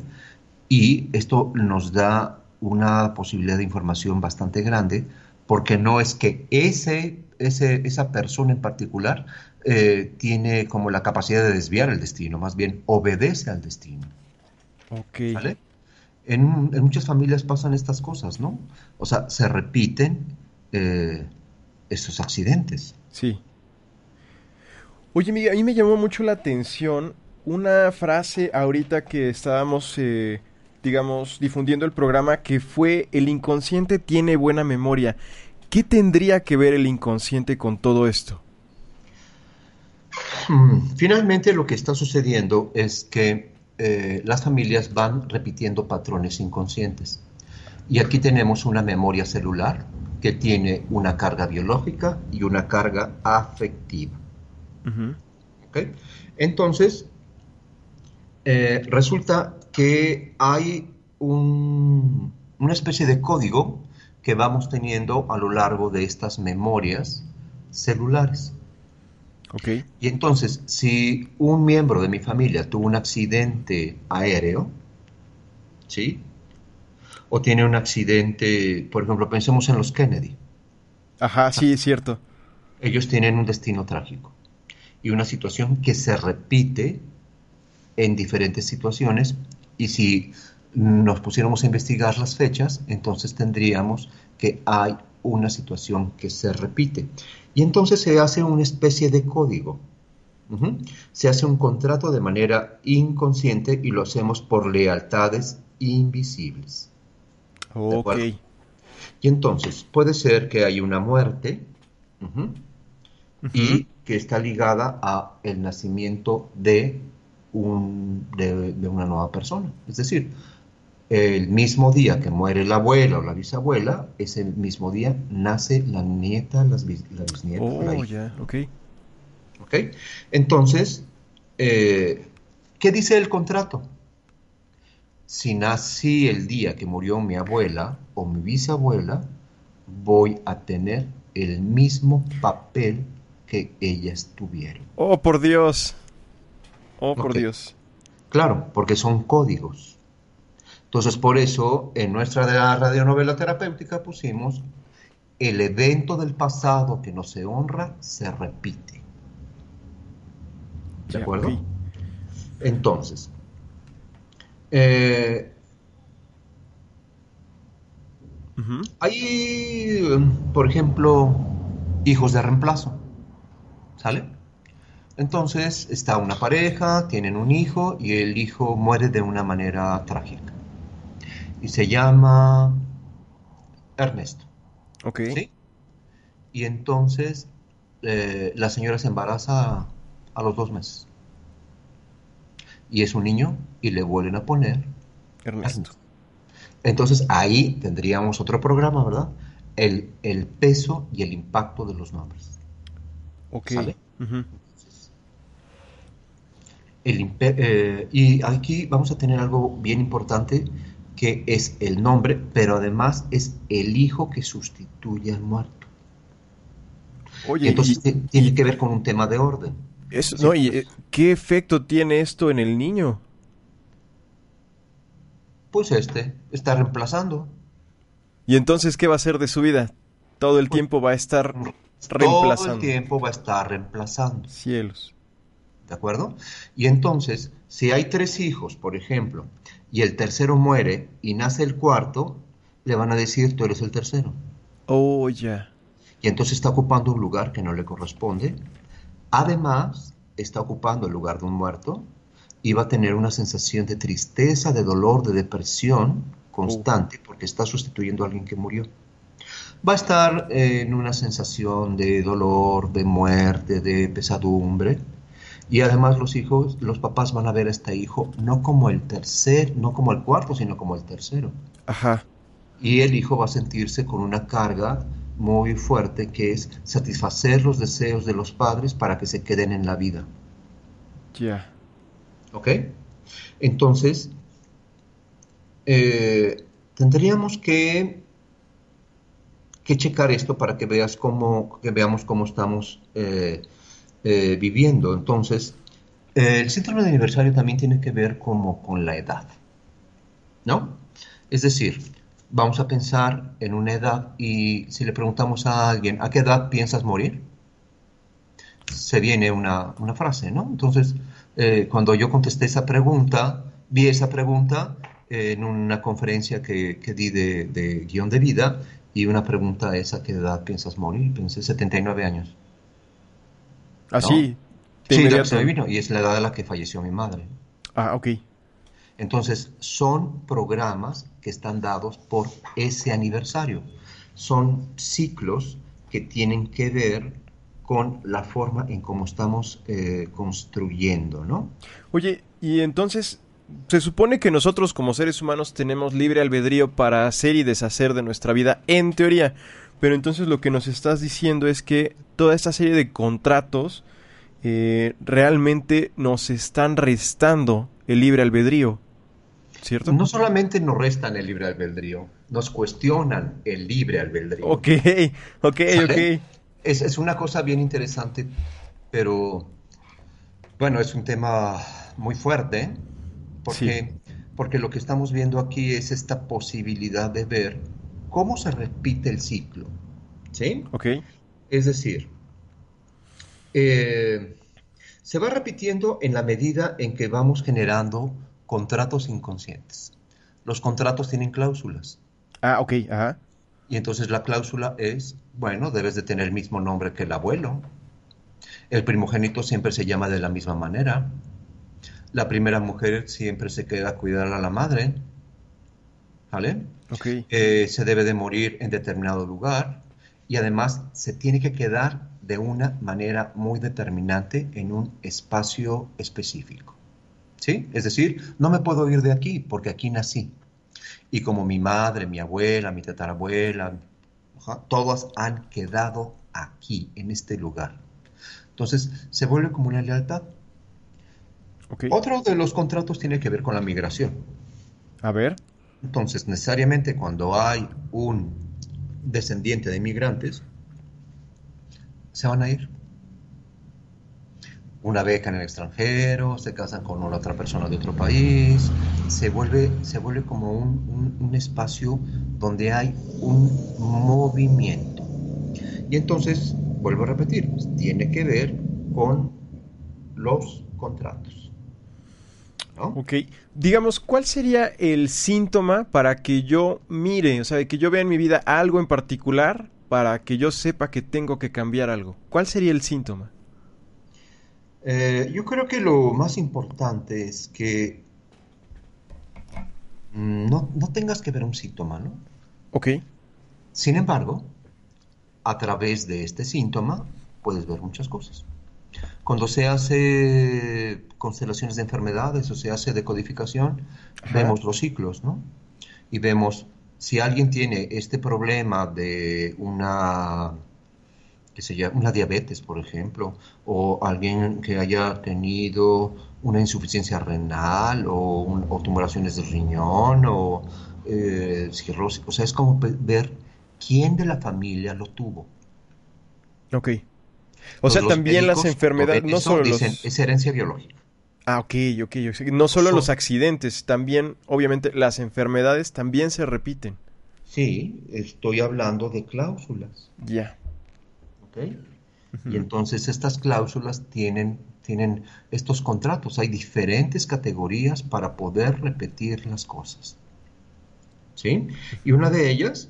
[0.70, 5.06] y esto nos da una posibilidad de información bastante grande
[5.46, 9.26] porque no es que ese, ese, esa persona en particular
[9.66, 14.08] eh, tiene como la capacidad de desviar el destino, más bien obedece al destino.
[16.26, 16.44] En,
[16.82, 18.58] muchas familias pasan estas cosas, ¿no?
[18.98, 20.26] O sea, se repiten
[20.72, 21.28] eh,
[21.90, 22.96] estos accidentes.
[23.12, 23.40] Sí.
[25.16, 27.14] Oye, Miguel, a mí me llamó mucho la atención
[27.46, 30.42] una frase ahorita que estábamos, eh,
[30.82, 35.16] digamos, difundiendo el programa, que fue el inconsciente tiene buena memoria.
[35.70, 38.42] ¿Qué tendría que ver el inconsciente con todo esto?
[40.50, 47.22] Hmm, finalmente lo que está sucediendo es que eh, las familias van repitiendo patrones inconscientes.
[47.88, 49.86] Y aquí tenemos una memoria celular
[50.22, 54.23] que tiene una carga biológica y una carga afectiva.
[56.38, 57.06] Entonces,
[58.46, 63.80] eh, resulta que hay una especie de código
[64.22, 67.24] que vamos teniendo a lo largo de estas memorias
[67.72, 68.54] celulares.
[70.00, 74.70] Y entonces, si un miembro de mi familia tuvo un accidente aéreo,
[75.88, 76.20] ¿sí?
[77.30, 80.36] O tiene un accidente, por ejemplo, pensemos en los Kennedy.
[81.20, 82.20] Ajá, sí, es cierto.
[82.82, 84.34] Ellos tienen un destino trágico
[85.04, 87.00] y una situación que se repite
[87.98, 89.36] en diferentes situaciones
[89.78, 90.32] y si
[90.74, 97.06] nos pusiéramos a investigar las fechas, entonces tendríamos que hay una situación que se repite.
[97.54, 99.80] Y entonces se hace una especie de código.
[101.14, 106.92] Se hace un contrato de manera inconsciente y lo hacemos por lealtades invisibles.
[107.74, 108.18] Ok.
[109.20, 111.66] Y entonces puede ser que hay una muerte
[113.54, 117.00] y que está ligada a el nacimiento de,
[117.54, 119.72] un, de una nueva persona.
[119.88, 120.32] Es decir,
[121.10, 126.02] el mismo día que muere la abuela o la bisabuela, ese mismo día nace la
[126.02, 127.64] nieta, la bisnieta.
[127.64, 128.56] Oh, ya, ok.
[129.62, 129.76] Ok.
[130.32, 131.04] Entonces,
[131.58, 132.26] eh,
[132.80, 133.84] ¿qué dice el contrato?
[135.28, 139.24] Si nací el día que murió mi abuela o mi bisabuela,
[140.04, 143.06] voy a tener el mismo papel
[143.54, 144.82] que ellas tuvieron.
[144.96, 145.96] Oh, por Dios.
[147.00, 147.76] Oh, por Dios.
[148.30, 150.00] Claro, porque son códigos.
[150.86, 154.64] Entonces, por eso, en nuestra radionovela terapéutica pusimos
[155.38, 159.04] el evento del pasado que no se honra se repite.
[161.10, 161.62] ¿De acuerdo?
[162.60, 163.30] Entonces,
[164.72, 165.54] eh,
[169.00, 170.10] hay,
[170.54, 171.36] por ejemplo,
[172.04, 173.03] hijos de reemplazo.
[174.04, 174.26] ¿Sale?
[175.16, 180.52] Entonces está una pareja, tienen un hijo y el hijo muere de una manera trágica
[181.62, 182.76] y se llama
[183.96, 184.44] Ernesto.
[185.06, 185.22] Ok.
[185.34, 185.50] ¿sí?
[186.52, 187.48] Y entonces
[188.02, 189.88] eh, la señora se embaraza
[190.36, 191.08] a los dos meses.
[192.90, 194.84] Y es un niño y le vuelven a poner
[195.46, 195.92] Ernesto.
[196.84, 199.30] Entonces ahí tendríamos otro programa, ¿verdad?
[199.78, 202.60] El, el, peso y el impacto de los nombres.
[203.54, 203.72] Ok.
[203.72, 203.96] ¿Sale?
[207.04, 210.66] El eh, y aquí vamos a tener algo bien importante
[211.16, 215.88] que es el nombre, pero además es el hijo que sustituye al muerto.
[217.48, 219.74] Oye, Entonces y- tiene que ver con un tema de orden.
[220.10, 223.20] Eso, no, y, eh, ¿qué efecto tiene esto en el niño?
[225.72, 227.48] Pues este está reemplazando.
[228.46, 229.92] ¿Y entonces qué va a hacer de su vida?
[230.38, 231.56] Todo el tiempo va a estar
[232.08, 232.74] Todo reemplazando.
[232.74, 234.50] el tiempo va a estar reemplazando.
[234.50, 235.14] Cielos.
[235.88, 236.36] ¿De acuerdo?
[236.76, 239.46] Y entonces, si hay tres hijos, por ejemplo,
[239.92, 242.38] y el tercero muere y nace el cuarto,
[242.86, 244.34] le van a decir, tú eres el tercero.
[244.88, 245.72] Oh, ya.
[246.22, 248.56] Y entonces está ocupando un lugar que no le corresponde.
[249.30, 252.04] Además, está ocupando el lugar de un muerto
[252.62, 257.66] y va a tener una sensación de tristeza, de dolor, de depresión constante porque está
[257.66, 258.86] sustituyendo a alguien que murió.
[259.88, 265.00] Va a estar en una sensación de dolor, de muerte, de pesadumbre.
[265.70, 269.02] Y además los hijos, los papás van a ver a este hijo no como el
[269.02, 271.52] tercer, no como el cuarto, sino como el tercero.
[271.86, 272.24] Ajá.
[272.82, 275.06] Y el hijo va a sentirse con una carga
[275.38, 279.86] muy fuerte que es satisfacer los deseos de los padres para que se queden en
[279.86, 280.26] la vida.
[281.34, 281.70] Ya.
[282.52, 282.70] ¿Ok?
[283.60, 284.30] Entonces,
[285.86, 286.66] eh,
[286.96, 288.23] tendríamos que,
[289.84, 293.64] que checar esto para que veas cómo, que veamos cómo estamos eh,
[294.24, 295.14] eh, viviendo.
[295.14, 295.76] Entonces,
[296.36, 299.48] eh, el síndrome de aniversario también tiene que ver como con la edad,
[300.66, 300.98] ¿no?
[301.50, 302.02] Es decir,
[302.50, 306.70] vamos a pensar en una edad y si le preguntamos a alguien, ¿a qué edad
[306.70, 307.42] piensas morir?
[308.92, 310.68] Se viene una, una frase, ¿no?
[310.70, 311.16] Entonces,
[311.90, 314.98] cuando yo contesté esa pregunta, vi esa pregunta
[315.30, 318.82] en una conferencia que, que di de guion de vida
[319.14, 321.34] y una pregunta es, ¿a qué edad piensas morir?
[321.34, 322.56] Pensé 79 años.
[324.12, 324.58] Así.
[325.10, 325.46] de Sí, la que inmediato.
[325.46, 327.48] se me vino, y es la edad a la que falleció mi madre.
[327.96, 328.28] Ah, ok.
[329.18, 333.84] Entonces, son programas que están dados por ese aniversario.
[334.34, 335.78] Son ciclos
[336.10, 337.34] que tienen que ver
[337.84, 341.70] con la forma en cómo estamos eh, construyendo, ¿no?
[342.12, 343.40] Oye, y entonces,
[343.88, 348.24] se supone que nosotros como seres humanos tenemos libre albedrío para hacer y deshacer de
[348.24, 349.56] nuestra vida, en teoría.
[350.00, 354.04] Pero entonces lo que nos estás diciendo es que toda esta serie de contratos
[354.64, 359.00] eh, realmente nos están restando el libre albedrío.
[359.82, 360.14] ¿Cierto?
[360.14, 364.66] No solamente nos restan el libre albedrío, nos cuestionan el libre albedrío.
[364.66, 364.88] Ok,
[365.62, 366.36] ok, ¿Sale?
[366.36, 366.42] ok.
[366.84, 368.48] Es, es una cosa bien interesante,
[369.12, 369.68] pero
[370.80, 371.82] bueno, es un tema
[372.18, 372.94] muy fuerte,
[373.64, 374.14] porque,
[374.56, 377.80] porque lo que estamos viendo aquí es esta posibilidad de ver
[378.30, 379.88] cómo se repite el ciclo.
[380.52, 380.84] ¿Sí?
[380.92, 381.08] Ok.
[381.70, 382.30] Es decir,
[383.74, 384.56] eh,
[385.24, 388.34] se va repitiendo en la medida en que vamos generando
[388.66, 390.14] contratos inconscientes.
[390.66, 392.20] Los contratos tienen cláusulas.
[392.62, 393.38] Ah, ok, ajá.
[393.90, 397.82] Y entonces la cláusula es, bueno, debes de tener el mismo nombre que el abuelo.
[398.90, 401.30] El primogénito siempre se llama de la misma manera.
[402.34, 405.16] La primera mujer siempre se queda a cuidar a la madre.
[406.52, 406.84] ¿Vale?
[407.12, 407.28] Ok.
[407.50, 410.04] Eh, se debe de morir en determinado lugar
[410.48, 416.96] y además se tiene que quedar de una manera muy determinante en un espacio específico.
[417.58, 417.88] ¿Sí?
[417.94, 420.52] Es decir, no me puedo ir de aquí porque aquí nací.
[421.32, 423.94] Y como mi madre, mi abuela, mi tatarabuela,
[424.88, 427.96] todas han quedado aquí, en este lugar.
[428.70, 430.44] Entonces, se vuelve como una lealtad.
[432.08, 434.46] Otro de los contratos tiene que ver con la migración.
[435.24, 435.56] A ver.
[436.04, 438.54] Entonces, necesariamente cuando hay un
[439.24, 440.62] descendiente de inmigrantes,
[442.32, 442.90] se van a ir.
[445.04, 448.94] Una beca en el extranjero, se casan con una otra persona de otro país,
[449.28, 452.20] se vuelve, se vuelve como un, un- un espacio
[452.58, 455.24] donde hay un movimiento.
[456.10, 458.76] Y entonces, vuelvo a repetir, tiene que ver
[459.12, 459.52] con
[460.36, 461.63] los contratos.
[462.98, 463.34] Ok.
[463.74, 468.30] Digamos, ¿cuál sería el síntoma para que yo mire, o sea, que yo vea en
[468.30, 472.36] mi vida algo en particular para que yo sepa que tengo que cambiar algo?
[472.50, 473.52] ¿Cuál sería el síntoma?
[475.06, 478.24] Eh, yo creo que lo más importante es que
[480.34, 482.32] mm, no, no tengas que ver un síntoma, ¿no?
[482.92, 483.10] Ok.
[483.92, 484.64] Sin embargo,
[485.64, 487.26] a través de este síntoma
[487.62, 488.66] puedes ver muchas cosas.
[489.44, 494.02] Cuando se hace constelaciones de enfermedades o se hace decodificación,
[494.44, 494.54] Ajá.
[494.54, 495.64] vemos los ciclos, ¿no?
[496.32, 496.88] Y vemos
[497.18, 500.74] si alguien tiene este problema de una
[501.74, 508.28] que se llama una diabetes, por ejemplo, o alguien que haya tenido una insuficiencia renal
[508.28, 510.84] o, un- o tumoraciones del riñón o
[511.26, 512.44] eh, cirrosis.
[512.48, 513.52] O sea, es como ver
[514.06, 515.68] quién de la familia lo tuvo.
[516.94, 517.10] Ok.
[518.02, 520.02] O sea, también las enfermedades, no solo los...
[520.02, 521.16] es herencia biológica.
[521.66, 522.36] Ah, ok, ok.
[522.50, 527.16] o sea, No solo So- los accidentes, también, obviamente, las enfermedades también se repiten.
[527.66, 530.30] Sí, estoy hablando de cláusulas.
[530.46, 530.78] Ya.
[531.64, 531.78] ¿ok?
[532.70, 536.60] Y entonces estas cláusulas tienen, tienen estos contratos.
[536.60, 540.38] Hay diferentes categorías para poder repetir las cosas.
[541.56, 541.88] ¿Sí?
[542.24, 543.10] Y una de ellas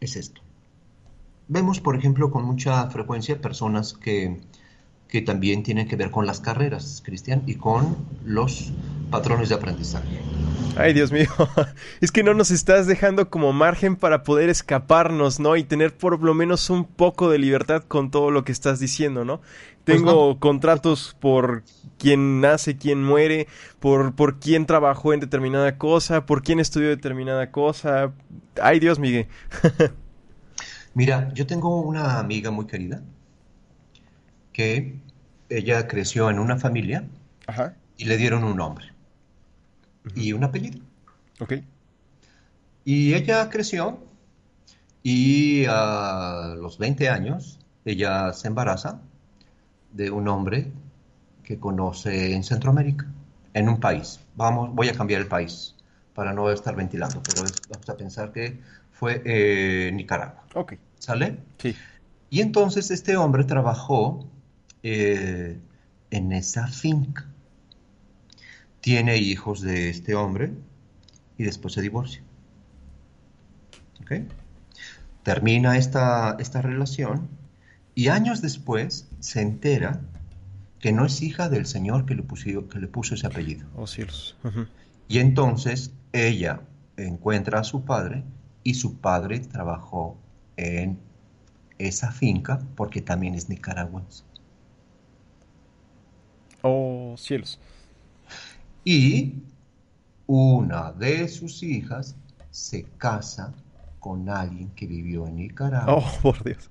[0.00, 0.42] es esto.
[1.48, 4.40] Vemos, por ejemplo, con mucha frecuencia personas que,
[5.08, 8.72] que también tienen que ver con las carreras, Cristian, y con los
[9.10, 10.20] patrones de aprendizaje.
[10.76, 11.28] Ay, Dios mío.
[12.00, 15.56] Es que no nos estás dejando como margen para poder escaparnos, ¿no?
[15.56, 19.24] Y tener por lo menos un poco de libertad con todo lo que estás diciendo,
[19.24, 19.40] ¿no?
[19.84, 21.62] Pues Tengo contratos por
[21.98, 23.46] quién nace, quién muere,
[23.80, 28.12] por, por quién trabajó en determinada cosa, por quién estudió determinada cosa.
[28.60, 29.28] Ay, Dios, Miguel.
[30.94, 33.02] Mira, yo tengo una amiga muy querida
[34.52, 34.96] que
[35.48, 37.04] ella creció en una familia
[37.46, 37.74] Ajá.
[37.96, 38.86] y le dieron un nombre
[40.14, 40.78] y un apellido.
[41.40, 41.54] Ok.
[42.84, 43.98] Y ella creció
[45.02, 49.00] y a los 20 años ella se embaraza
[49.92, 50.70] de un hombre
[51.42, 53.06] que conoce en Centroamérica,
[53.52, 54.20] en un país.
[54.36, 55.74] Vamos, voy a cambiar el país
[56.14, 58.60] para no estar ventilando, pero es- vamos a pensar que
[58.94, 60.44] fue eh, Nicaragua.
[60.54, 60.74] Ok.
[60.98, 61.36] ¿Sale?
[61.58, 61.76] Sí.
[62.30, 64.26] Y entonces este hombre trabajó
[64.82, 65.58] eh,
[66.10, 67.26] en esa finca.
[68.80, 70.52] Tiene hijos de este hombre
[71.38, 72.22] y después se divorcia.
[74.02, 74.12] ¿Ok?
[75.22, 77.28] Termina esta, esta relación
[77.94, 80.00] y años después se entera
[80.80, 83.66] que no es hija del señor que le, pusió- que le puso ese apellido.
[83.74, 84.36] Oh, cielos.
[85.08, 86.60] Y entonces ella
[86.98, 88.22] encuentra a su padre
[88.64, 90.16] y su padre trabajó
[90.56, 90.98] en
[91.78, 94.24] esa finca porque también es nicaragüense.
[96.62, 97.60] Oh, cielos.
[98.84, 99.34] Y
[100.26, 102.16] una de sus hijas
[102.50, 103.52] se casa
[104.00, 105.96] con alguien que vivió en Nicaragua.
[105.96, 106.70] Oh, por Dios.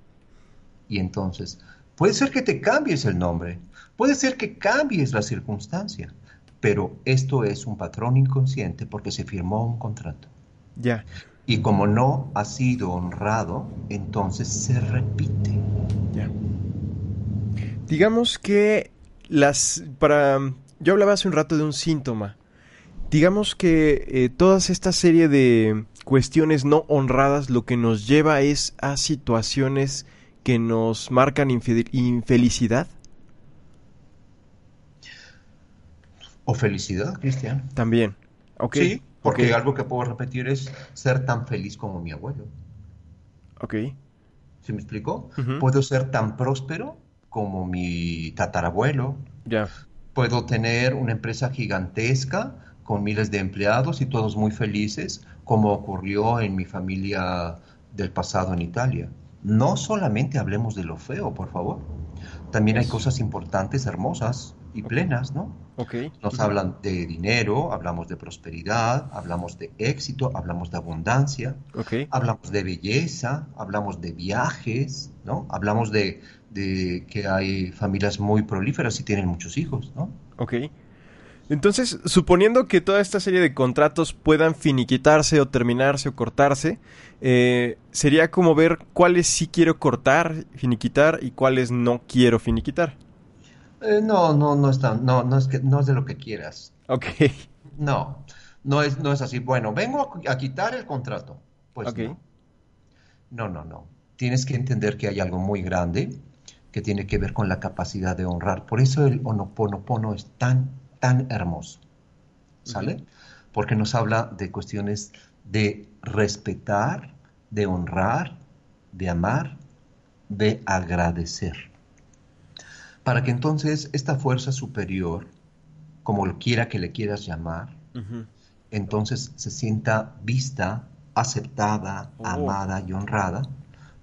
[0.89, 1.59] Y entonces,
[1.95, 3.59] puede ser que te cambies el nombre,
[3.95, 6.13] puede ser que cambies la circunstancia,
[6.59, 10.27] pero esto es un patrón inconsciente porque se firmó un contrato.
[10.75, 11.05] Ya.
[11.45, 15.51] Y como no ha sido honrado, entonces se repite.
[16.13, 16.29] Ya.
[17.87, 18.91] Digamos que
[19.27, 20.39] las para
[20.79, 22.37] yo hablaba hace un rato de un síntoma.
[23.09, 28.73] Digamos que eh, toda esta serie de cuestiones no honradas lo que nos lleva es
[28.79, 30.05] a situaciones
[30.43, 32.87] que nos marcan infelicidad.
[36.45, 37.69] O felicidad, Cristian.
[37.73, 38.15] También.
[38.57, 38.75] Ok.
[38.75, 42.45] Sí, porque algo que puedo repetir es ser tan feliz como mi abuelo.
[43.59, 43.75] Ok.
[44.61, 45.29] ¿Sí me explicó?
[45.59, 46.97] Puedo ser tan próspero
[47.29, 49.15] como mi tatarabuelo.
[49.45, 49.67] Ya.
[50.13, 56.39] Puedo tener una empresa gigantesca con miles de empleados y todos muy felices, como ocurrió
[56.41, 57.55] en mi familia
[57.93, 59.09] del pasado en Italia.
[59.41, 61.79] No solamente hablemos de lo feo, por favor.
[62.51, 65.55] También hay cosas importantes, hermosas y plenas, ¿no?
[65.75, 65.95] Ok.
[66.21, 71.93] Nos hablan de dinero, hablamos de prosperidad, hablamos de éxito, hablamos de abundancia, Ok.
[72.11, 75.47] hablamos de belleza, hablamos de viajes, ¿no?
[75.49, 76.21] Hablamos de,
[76.51, 80.09] de que hay familias muy prolíferas y tienen muchos hijos, ¿no?
[80.37, 80.53] Ok.
[81.49, 86.79] Entonces, suponiendo que toda esta serie de contratos puedan finiquitarse o terminarse o cortarse,
[87.19, 92.95] eh, sería como ver cuáles sí quiero cortar, finiquitar y cuáles no quiero finiquitar.
[93.83, 96.17] Eh, no, no, no es tan- no, no es que, no es de lo que
[96.17, 96.73] quieras.
[96.87, 97.05] Ok.
[97.77, 98.25] No,
[98.63, 99.39] no es, no es así.
[99.39, 101.41] Bueno, vengo a, a quitar el contrato.
[101.73, 101.97] Pues Ok.
[101.97, 102.19] no.
[103.29, 103.87] No, no, no.
[104.15, 106.15] Tienes que entender que hay algo muy grande
[106.71, 108.65] que tiene que ver con la capacidad de honrar.
[108.65, 111.79] Por eso el Honoponopono es tan, tan hermoso.
[112.63, 113.05] ¿Sale?
[113.53, 115.13] Porque nos habla de cuestiones
[115.45, 117.13] de respetar,
[117.51, 118.37] de honrar,
[118.93, 119.57] de amar,
[120.29, 121.72] de agradecer.
[123.03, 125.27] Para que entonces esta fuerza superior,
[126.03, 127.69] como lo quiera que le quieras llamar,
[128.71, 132.25] entonces se sienta vista, aceptada, Oh.
[132.27, 133.43] amada y honrada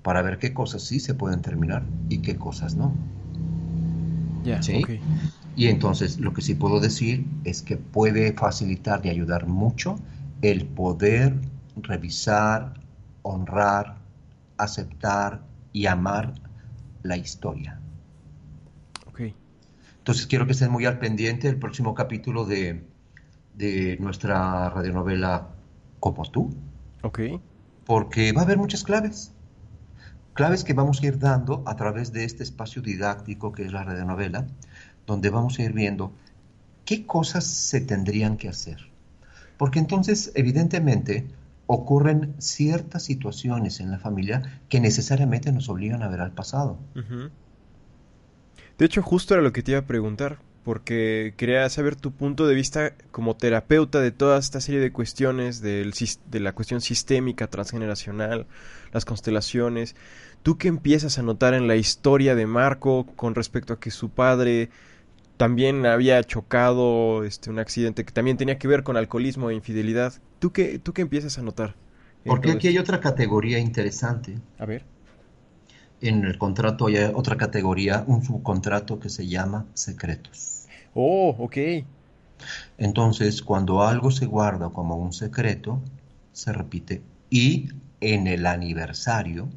[0.03, 2.93] para ver qué cosas sí se pueden terminar y qué cosas no.
[4.45, 4.83] Ya, ¿Sí?
[5.57, 9.97] Y entonces lo que sí puedo decir es que puede facilitar y ayudar mucho
[10.43, 11.35] el poder
[11.77, 12.75] revisar,
[13.23, 13.97] honrar,
[14.57, 15.43] aceptar
[15.73, 16.35] y amar
[17.03, 17.80] la historia.
[20.01, 22.83] Entonces quiero que estén muy al pendiente del próximo capítulo de,
[23.55, 25.49] de nuestra radionovela
[26.01, 26.55] Como tú.
[27.03, 27.21] Ok.
[27.85, 29.33] Porque va a haber muchas claves.
[30.33, 33.85] Claves que vamos a ir dando a través de este espacio didáctico que es la
[33.85, 34.47] radionovela,
[35.07, 36.15] donde vamos a ir viendo
[36.87, 38.79] qué cosas se tendrían que hacer.
[39.59, 41.27] Porque entonces, evidentemente,
[41.67, 46.79] ocurren ciertas situaciones en la familia que necesariamente nos obligan a ver al pasado.
[46.97, 47.31] Ujú.
[48.81, 52.47] De hecho, justo era lo que te iba a preguntar, porque quería saber tu punto
[52.47, 55.93] de vista como terapeuta de toda esta serie de cuestiones, del
[56.31, 58.47] de la cuestión sistémica, transgeneracional,
[58.95, 59.97] las constelaciones.
[60.43, 64.09] ¿Tú qué empiezas a notar en la historia de Marco con respecto a que su
[64.09, 64.71] padre
[65.37, 70.15] también había chocado este, un accidente que también tenía que ver con alcoholismo e infidelidad?
[70.39, 71.75] ¿Tú qué, tú qué empiezas a notar?
[72.25, 74.39] Porque aquí hay otra categoría interesante.
[74.59, 74.87] A ver.
[76.01, 80.67] En el contrato hay otra categoría, un subcontrato que se llama secretos.
[80.95, 81.57] Oh, ok.
[82.79, 85.81] Entonces, cuando algo se guarda como un secreto,
[86.33, 87.03] se repite.
[87.29, 87.69] Y
[88.01, 89.49] en el aniversario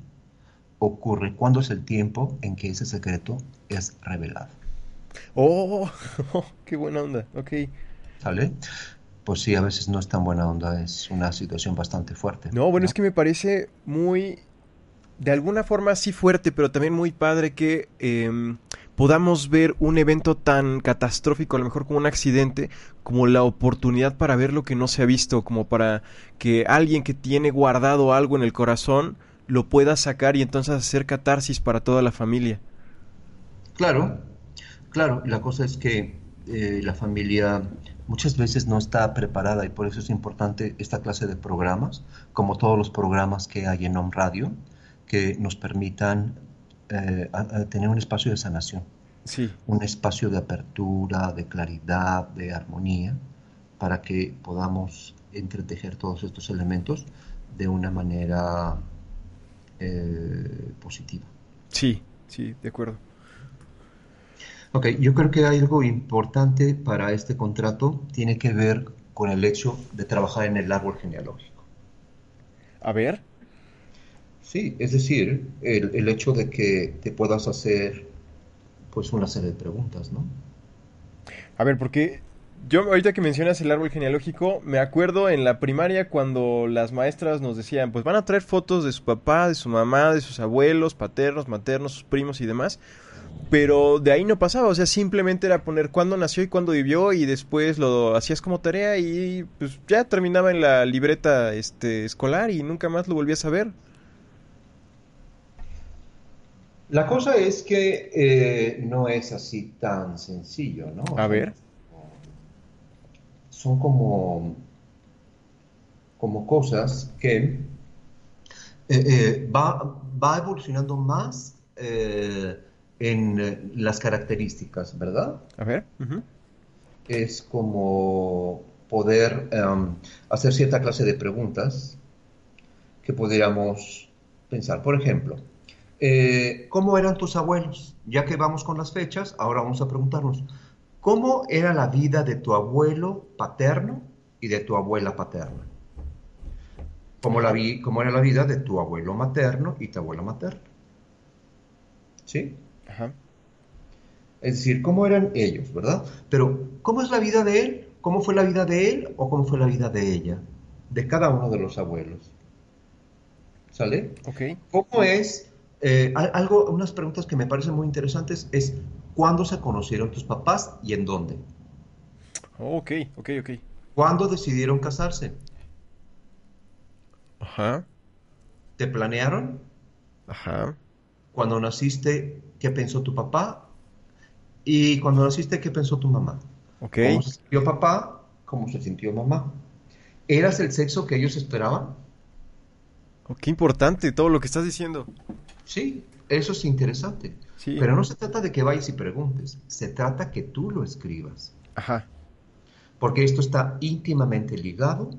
[0.80, 3.38] ocurre cuando es el tiempo en que ese secreto
[3.70, 4.50] es revelado.
[5.36, 5.90] Oh,
[6.66, 7.26] qué buena onda.
[7.36, 7.54] Ok.
[8.22, 8.52] ¿Sale?
[9.24, 12.50] Pues sí, a veces no es tan buena onda, es una situación bastante fuerte.
[12.52, 14.40] No, bueno, es que me parece muy,
[15.20, 18.58] de alguna forma sí fuerte, pero también muy padre que em,
[18.96, 22.70] podamos ver un evento tan catastrófico, a lo mejor como un accidente,
[23.04, 26.04] como la oportunidad para ver lo que no se ha visto, como para
[26.38, 31.06] que alguien que tiene guardado algo en el corazón lo pueda sacar y entonces hacer
[31.06, 32.60] catarsis para toda la familia.
[33.76, 34.20] Claro,
[34.90, 37.64] claro, la cosa es que eh, la familia
[38.08, 42.04] muchas veces no está preparada y por eso es importante esta clase de programas,
[42.34, 44.52] como todos los programas que hay en Home Radio,
[45.08, 46.36] que nos permitan
[46.90, 48.84] eh, a- a tener un espacio de sanación,
[49.24, 49.50] Sí.
[49.68, 53.16] un espacio de apertura, de claridad, de armonía,
[53.80, 57.06] para que podamos entretejer todos estos elementos
[57.58, 58.78] de una manera
[59.80, 61.26] eh, positiva.
[61.70, 62.98] Sí, sí, de acuerdo.
[64.72, 69.44] Ok, yo creo que hay algo importante para este contrato, tiene que ver con el
[69.46, 71.64] hecho de trabajar en el árbol genealógico.
[72.82, 73.22] A ver.
[74.44, 78.06] Sí, es decir, el, el hecho de que te puedas hacer
[78.92, 80.24] pues una serie de preguntas, ¿no?
[81.58, 82.22] A ver, porque
[82.70, 87.42] yo ahorita que mencionas el árbol genealógico, me acuerdo en la primaria cuando las maestras
[87.42, 90.40] nos decían, pues van a traer fotos de su papá, de su mamá, de sus
[90.40, 92.80] abuelos, paternos, maternos, sus primos y demás.
[93.50, 97.14] Pero de ahí no pasaba, o sea, simplemente era poner cuándo nació y cuándo vivió
[97.14, 102.52] y después lo hacías como tarea y pues ya terminaba en la libreta este escolar
[102.52, 103.72] y nunca más lo volvías a ver.
[106.94, 111.04] La cosa es que eh, no es así tan sencillo, ¿no?
[111.18, 111.56] A ver.
[113.50, 114.56] Son como,
[116.20, 117.58] como cosas que eh,
[118.90, 122.60] eh, va, va evolucionando más eh,
[123.00, 125.42] en las características, ¿verdad?
[125.58, 125.86] A ver.
[127.08, 129.96] Es como poder em,
[130.30, 131.98] hacer cierta clase de preguntas
[133.02, 134.12] que podríamos
[134.48, 134.84] pensar.
[134.84, 135.38] Por ejemplo,
[136.00, 137.96] eh, ¿cómo eran tus abuelos?
[138.06, 140.44] Ya que vamos con las fechas, ahora vamos a preguntarnos,
[141.02, 144.02] ¿cómo era la vida de tu abuelo paterno
[144.40, 145.64] y de tu abuela paterna?
[147.22, 150.60] ¿Cómo, la vi, cómo era la vida de tu abuelo materno y tu abuela materna?
[152.26, 152.56] ¿Sí?
[152.88, 153.14] Ajá.
[154.42, 156.04] Es decir, cómo eran ellos, ¿verdad?
[156.30, 157.88] Pero, ¿cómo es la vida de él?
[158.02, 160.40] ¿Cómo fue la vida de él o cómo fue la vida de ella?
[160.90, 162.30] De cada uno de los abuelos.
[163.72, 164.12] ¿Sale?
[164.26, 164.58] Ok.
[164.70, 165.50] ¿Cómo es?
[165.84, 168.76] Eh, al- algo, unas preguntas que me parecen muy interesantes es
[169.16, 171.38] ¿cuándo se conocieron tus papás y en dónde?
[172.58, 173.50] Ok, ok, ok.
[173.96, 175.34] ¿Cuándo decidieron casarse?
[177.40, 177.86] Ajá.
[178.78, 179.60] ¿Te planearon?
[180.28, 180.78] Ajá.
[181.34, 183.70] Cuando naciste, ¿qué pensó tu papá?
[184.66, 186.40] Y cuando naciste, ¿qué pensó tu mamá?
[186.80, 186.98] Ok.
[187.00, 188.22] ¿Cómo se sintió papá?
[188.46, 189.54] ¿Cómo se sintió mamá?
[190.28, 191.96] ¿Eras el sexo que ellos esperaban?
[193.28, 195.08] Oh, qué importante todo lo que estás diciendo.
[195.66, 197.34] Sí, eso es interesante.
[197.58, 197.78] Sí.
[197.80, 201.54] Pero no se trata de que vayas y preguntes, se trata que tú lo escribas.
[201.76, 202.08] Ajá.
[203.00, 205.12] Porque esto está íntimamente ligado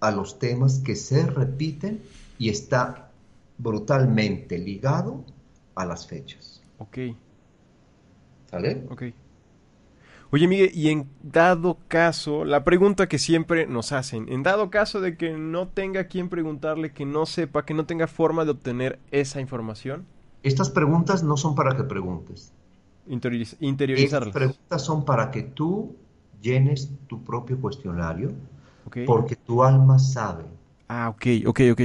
[0.00, 2.00] a los temas que se repiten
[2.38, 3.10] y está
[3.58, 5.24] brutalmente ligado
[5.74, 6.62] a las fechas.
[6.78, 6.98] Ok.
[8.50, 8.86] ¿Sale?
[8.90, 9.02] Ok.
[10.30, 15.00] Oye, Miguel, y en dado caso, la pregunta que siempre nos hacen, en dado caso
[15.00, 18.98] de que no tenga quien preguntarle, que no sepa, que no tenga forma de obtener
[19.10, 20.04] esa información.
[20.42, 22.52] Estas preguntas no son para que preguntes.
[23.06, 24.28] Interioriz interiorizarlas.
[24.28, 25.96] Estas preguntas son para que tú
[26.42, 28.32] llenes tu propio cuestionario,
[29.06, 30.44] porque tu alma sabe.
[30.88, 31.80] Ah, ok, ok, ok.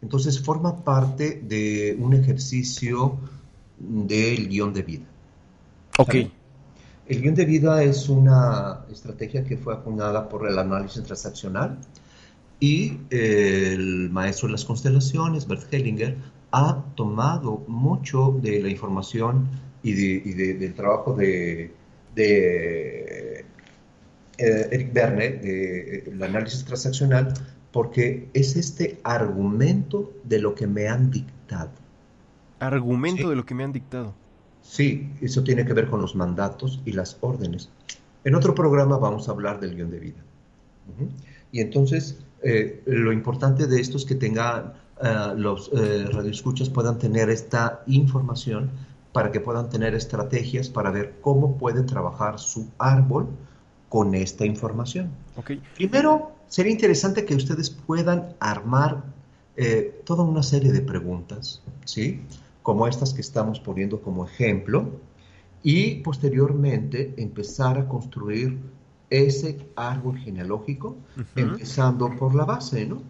[0.00, 3.18] Entonces forma parte de un ejercicio
[3.78, 5.04] del guion de vida.
[5.98, 6.14] Ok.
[7.08, 11.78] El guion de vida es una estrategia que fue acuñada por el análisis transaccional
[12.60, 16.16] y eh, el maestro de las constelaciones, Bert Hellinger,
[16.52, 19.48] ha tomado mucho de la información
[19.82, 21.70] y, de- y de- del trabajo de,
[22.14, 23.40] de,
[24.38, 27.32] eh, Eric Berne, del análisis transaccional,
[27.72, 31.70] porque es este argumento de lo que me han dictado.
[32.60, 34.14] Argumento de lo que me han dictado.
[34.62, 37.70] Sí, eso tiene que ver con los mandatos y las órdenes.
[38.24, 40.22] En otro programa vamos a hablar del guion de vida.
[41.52, 46.98] Y entonces, eh, lo importante de esto es que tengan eh, los eh, radioescuchas puedan
[46.98, 48.70] tener esta información
[49.12, 53.28] para que puedan tener estrategias para ver cómo pueden trabajar su árbol
[53.88, 55.10] con esta información.
[55.36, 55.52] Ok.
[55.76, 59.04] Primero, sería interesante que ustedes puedan armar
[59.56, 62.20] eh, toda una serie de preguntas, ¿sí?
[62.68, 65.00] Como estas que estamos poniendo como ejemplo,
[65.62, 68.58] y posteriormente empezar a construir
[69.08, 70.98] ese árbol genealógico,
[71.34, 73.00] empezando por la base, ¿no?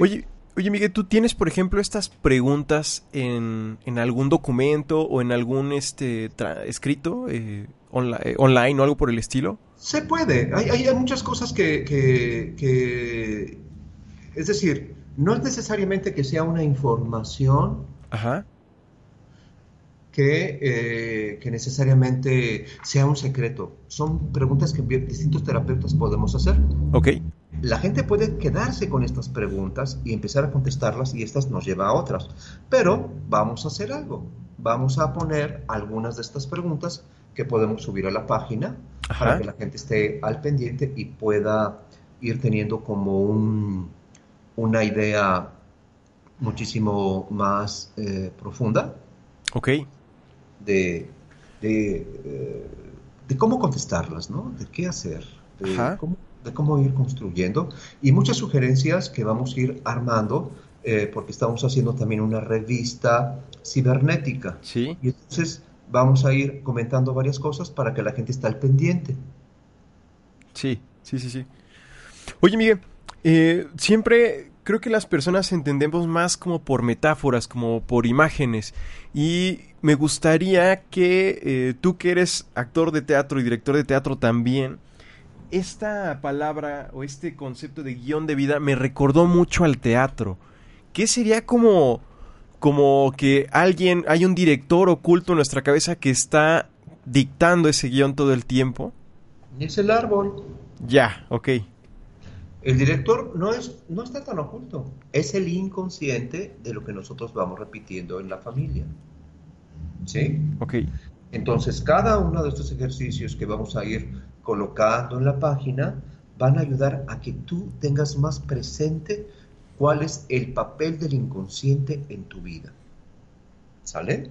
[0.00, 5.30] Oye, oye, Miguel, ¿tú tienes, por ejemplo, estas preguntas en, en algún documento o en
[5.30, 6.30] algún este
[6.66, 9.56] escrito eh, onla- eh, online o algo por el estilo?
[9.76, 10.50] Se puede.
[10.52, 13.56] Hay, hay- hay muchas cosas que, que- que-
[14.34, 18.44] Es decir, no es necesariamente que sea una información Ajá.
[20.14, 23.72] Que, eh, que necesariamente sea un secreto.
[23.88, 26.56] Son preguntas que distintos terapeutas podemos hacer.
[26.92, 27.08] Ok.
[27.62, 31.88] La gente puede quedarse con estas preguntas y empezar a contestarlas y estas nos lleva
[31.88, 32.28] a otras.
[32.68, 34.24] Pero vamos a hacer algo.
[34.58, 37.04] Vamos a poner algunas de estas preguntas
[37.34, 38.76] que podemos subir a la página
[39.08, 39.18] Ajá.
[39.18, 41.80] para que la gente esté al pendiente y pueda
[42.20, 43.90] ir teniendo como un,
[44.54, 45.50] una idea
[46.38, 48.94] muchísimo más eh, profunda
[49.54, 49.68] Ok.
[50.64, 51.08] De,
[51.60, 52.66] de, eh,
[53.28, 54.52] de cómo contestarlas, ¿no?
[54.58, 55.24] De qué hacer,
[55.60, 57.68] de cómo, de cómo ir construyendo
[58.02, 60.50] y muchas sugerencias que vamos a ir armando
[60.82, 64.58] eh, porque estamos haciendo también una revista cibernética.
[64.60, 64.98] Sí.
[65.02, 69.16] Y entonces vamos a ir comentando varias cosas para que la gente esté al pendiente.
[70.52, 71.46] Sí, sí, sí, sí.
[72.40, 72.80] Oye, Miguel,
[73.22, 78.74] eh, siempre creo que las personas entendemos más como por metáforas, como por imágenes.
[79.14, 84.16] Y me gustaría que eh, tú que eres actor de teatro y director de teatro
[84.16, 84.78] también,
[85.50, 90.38] esta palabra o este concepto de guion de vida me recordó mucho al teatro.
[90.94, 92.00] ¿Qué sería como,
[92.60, 96.70] como que alguien, hay un director oculto en nuestra cabeza que está
[97.04, 98.94] dictando ese guion todo el tiempo?
[99.60, 100.44] Es el árbol.
[100.86, 101.48] Ya, ok.
[102.62, 107.34] El director no, es, no está tan oculto, es el inconsciente de lo que nosotros
[107.34, 108.86] vamos repitiendo en la familia.
[110.04, 110.40] ¿Sí?
[110.60, 110.74] Ok.
[111.32, 116.02] Entonces, cada uno de estos ejercicios que vamos a ir colocando en la página
[116.38, 119.26] van a ayudar a que tú tengas más presente
[119.76, 122.72] cuál es el papel del inconsciente en tu vida.
[123.82, 124.30] ¿Sale?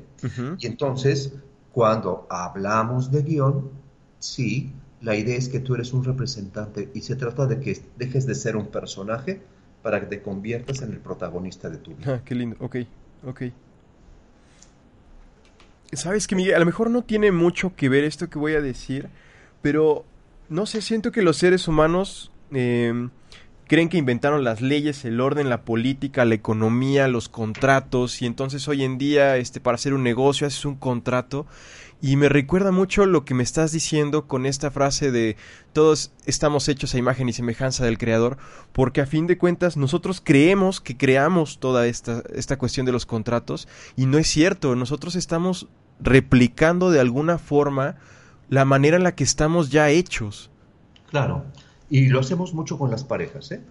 [0.58, 1.34] Y entonces,
[1.72, 3.72] cuando hablamos de guion,
[4.20, 8.26] sí, la idea es que tú eres un representante y se trata de que dejes
[8.26, 9.42] de ser un personaje
[9.82, 12.16] para que te conviertas en el protagonista de tu vida.
[12.16, 12.78] Ah, qué lindo, ok,
[13.22, 13.42] ok.
[15.96, 18.62] Sabes que Miguel, a lo mejor no tiene mucho que ver esto que voy a
[18.62, 19.10] decir,
[19.62, 20.06] pero
[20.50, 23.10] no sé, siento que los seres humanos eh,
[23.68, 28.68] creen que inventaron las leyes, el orden, la política, la economía, los contratos, y entonces
[28.68, 31.46] hoy en día, este, para hacer un negocio haces un contrato,
[32.02, 35.38] y me recuerda mucho lo que me estás diciendo con esta frase de
[35.72, 38.38] todos estamos hechos a imagen y semejanza del Creador,
[38.74, 43.06] porque a fin de cuentas nosotros creemos que creamos toda esta, esta cuestión de los
[43.06, 45.70] contratos y no es cierto, nosotros estamos
[46.00, 47.96] replicando de alguna forma
[48.50, 50.50] la manera en la que estamos ya hechos.
[51.10, 51.46] Claro,
[51.90, 53.62] y lo hacemos mucho con las parejas, ¿eh?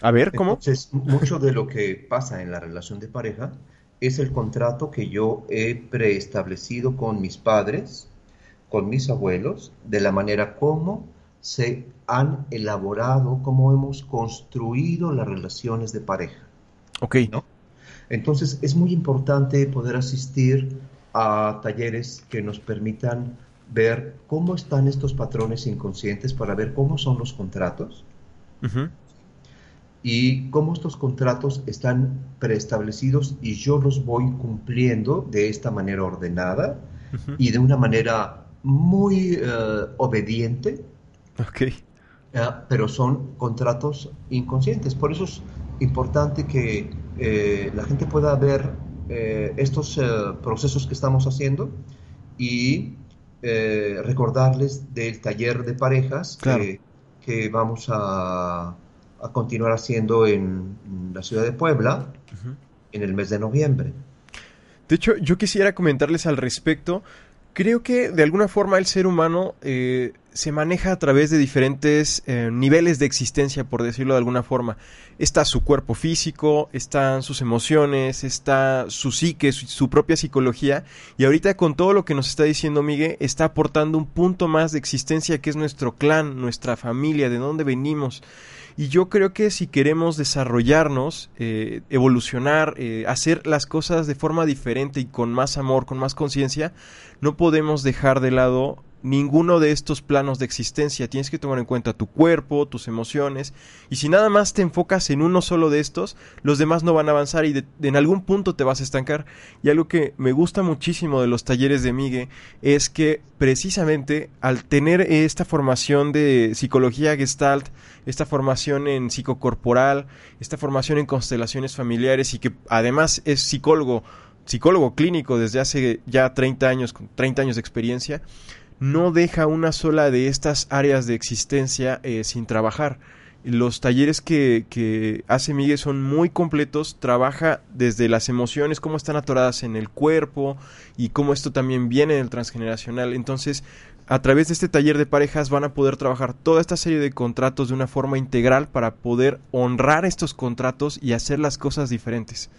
[0.00, 0.52] A ver, ¿cómo?
[0.52, 3.52] Entonces, mucho de lo que pasa en la relación de pareja
[4.00, 8.08] es el contrato que yo he preestablecido con mis padres,
[8.68, 11.06] con mis abuelos, de la manera como
[11.40, 16.42] se han elaborado, cómo hemos construido las relaciones de pareja.
[17.00, 17.16] Ok.
[17.30, 17.44] ¿no?
[18.08, 20.80] Entonces, es muy importante poder asistir
[21.12, 23.36] a talleres que nos permitan
[23.72, 28.04] ver cómo están estos patrones inconscientes para ver cómo son los contratos.
[30.02, 36.78] Y cómo estos contratos están preestablecidos y yo los voy cumpliendo de esta manera ordenada
[37.38, 40.84] y de una manera muy eh, obediente.
[41.38, 41.62] Ok.
[41.62, 41.74] eh,
[42.68, 44.94] pero son contratos inconscientes.
[44.94, 45.42] Por eso es
[45.78, 50.02] importante que eh, la gente pueda ver eh, estos eh,
[50.42, 51.70] procesos que estamos haciendo
[52.38, 52.94] y
[53.42, 56.62] eh, recordarles del taller de parejas Claro.
[56.62, 56.80] que,
[57.24, 60.76] que vamos a, a continuar haciendo en
[61.14, 62.06] la ciudad de Puebla
[62.92, 63.92] en el mes de noviembre.
[64.88, 67.02] De hecho, yo quisiera comentarles al respecto.
[67.54, 72.22] Creo que de alguna forma el ser humano eh, se maneja a través de diferentes
[72.26, 74.76] eh, niveles de existencia, por decirlo de alguna forma.
[75.18, 80.84] Está su cuerpo físico, están sus emociones, está su psique, su, propia psicología.
[81.18, 84.72] Y ahorita con todo lo que nos está diciendo Miguel, está aportando un punto más
[84.72, 88.22] de existencia que es nuestro clan, nuestra familia, de dónde venimos.
[88.76, 94.46] Y yo creo que si queremos desarrollarnos, eh, evolucionar, eh, hacer las cosas de forma
[94.46, 96.72] diferente y con más amor, con más conciencia,
[97.20, 101.08] no podemos dejar de lado ninguno de estos planos de existencia.
[101.08, 103.52] Tienes que tomar en cuenta tu cuerpo, tus emociones,
[103.90, 107.08] y si nada más te enfocas en uno solo de estos, los demás no van
[107.08, 109.26] a avanzar y de- en algún punto te vas a estancar.
[109.62, 112.28] Y algo que me gusta muchísimo de los talleres de Migue
[112.62, 117.68] es que precisamente al tener esta formación de psicología gestalt,
[118.06, 120.06] esta formación en psicocorporal,
[120.40, 124.02] esta formación en constelaciones familiares y que además es psicólogo,
[124.44, 128.22] psicólogo clínico desde hace ya 30 años, con 30 años de experiencia,
[128.82, 132.98] no deja una sola de estas áreas de existencia eh, sin trabajar.
[133.44, 139.14] Los talleres que, que hace Miguel son muy completos, trabaja desde las emociones, cómo están
[139.14, 140.56] atoradas en el cuerpo
[140.96, 143.14] y cómo esto también viene del transgeneracional.
[143.14, 143.62] Entonces,
[144.08, 147.12] a través de este taller de parejas van a poder trabajar toda esta serie de
[147.12, 152.50] contratos de una forma integral para poder honrar estos contratos y hacer las cosas diferentes.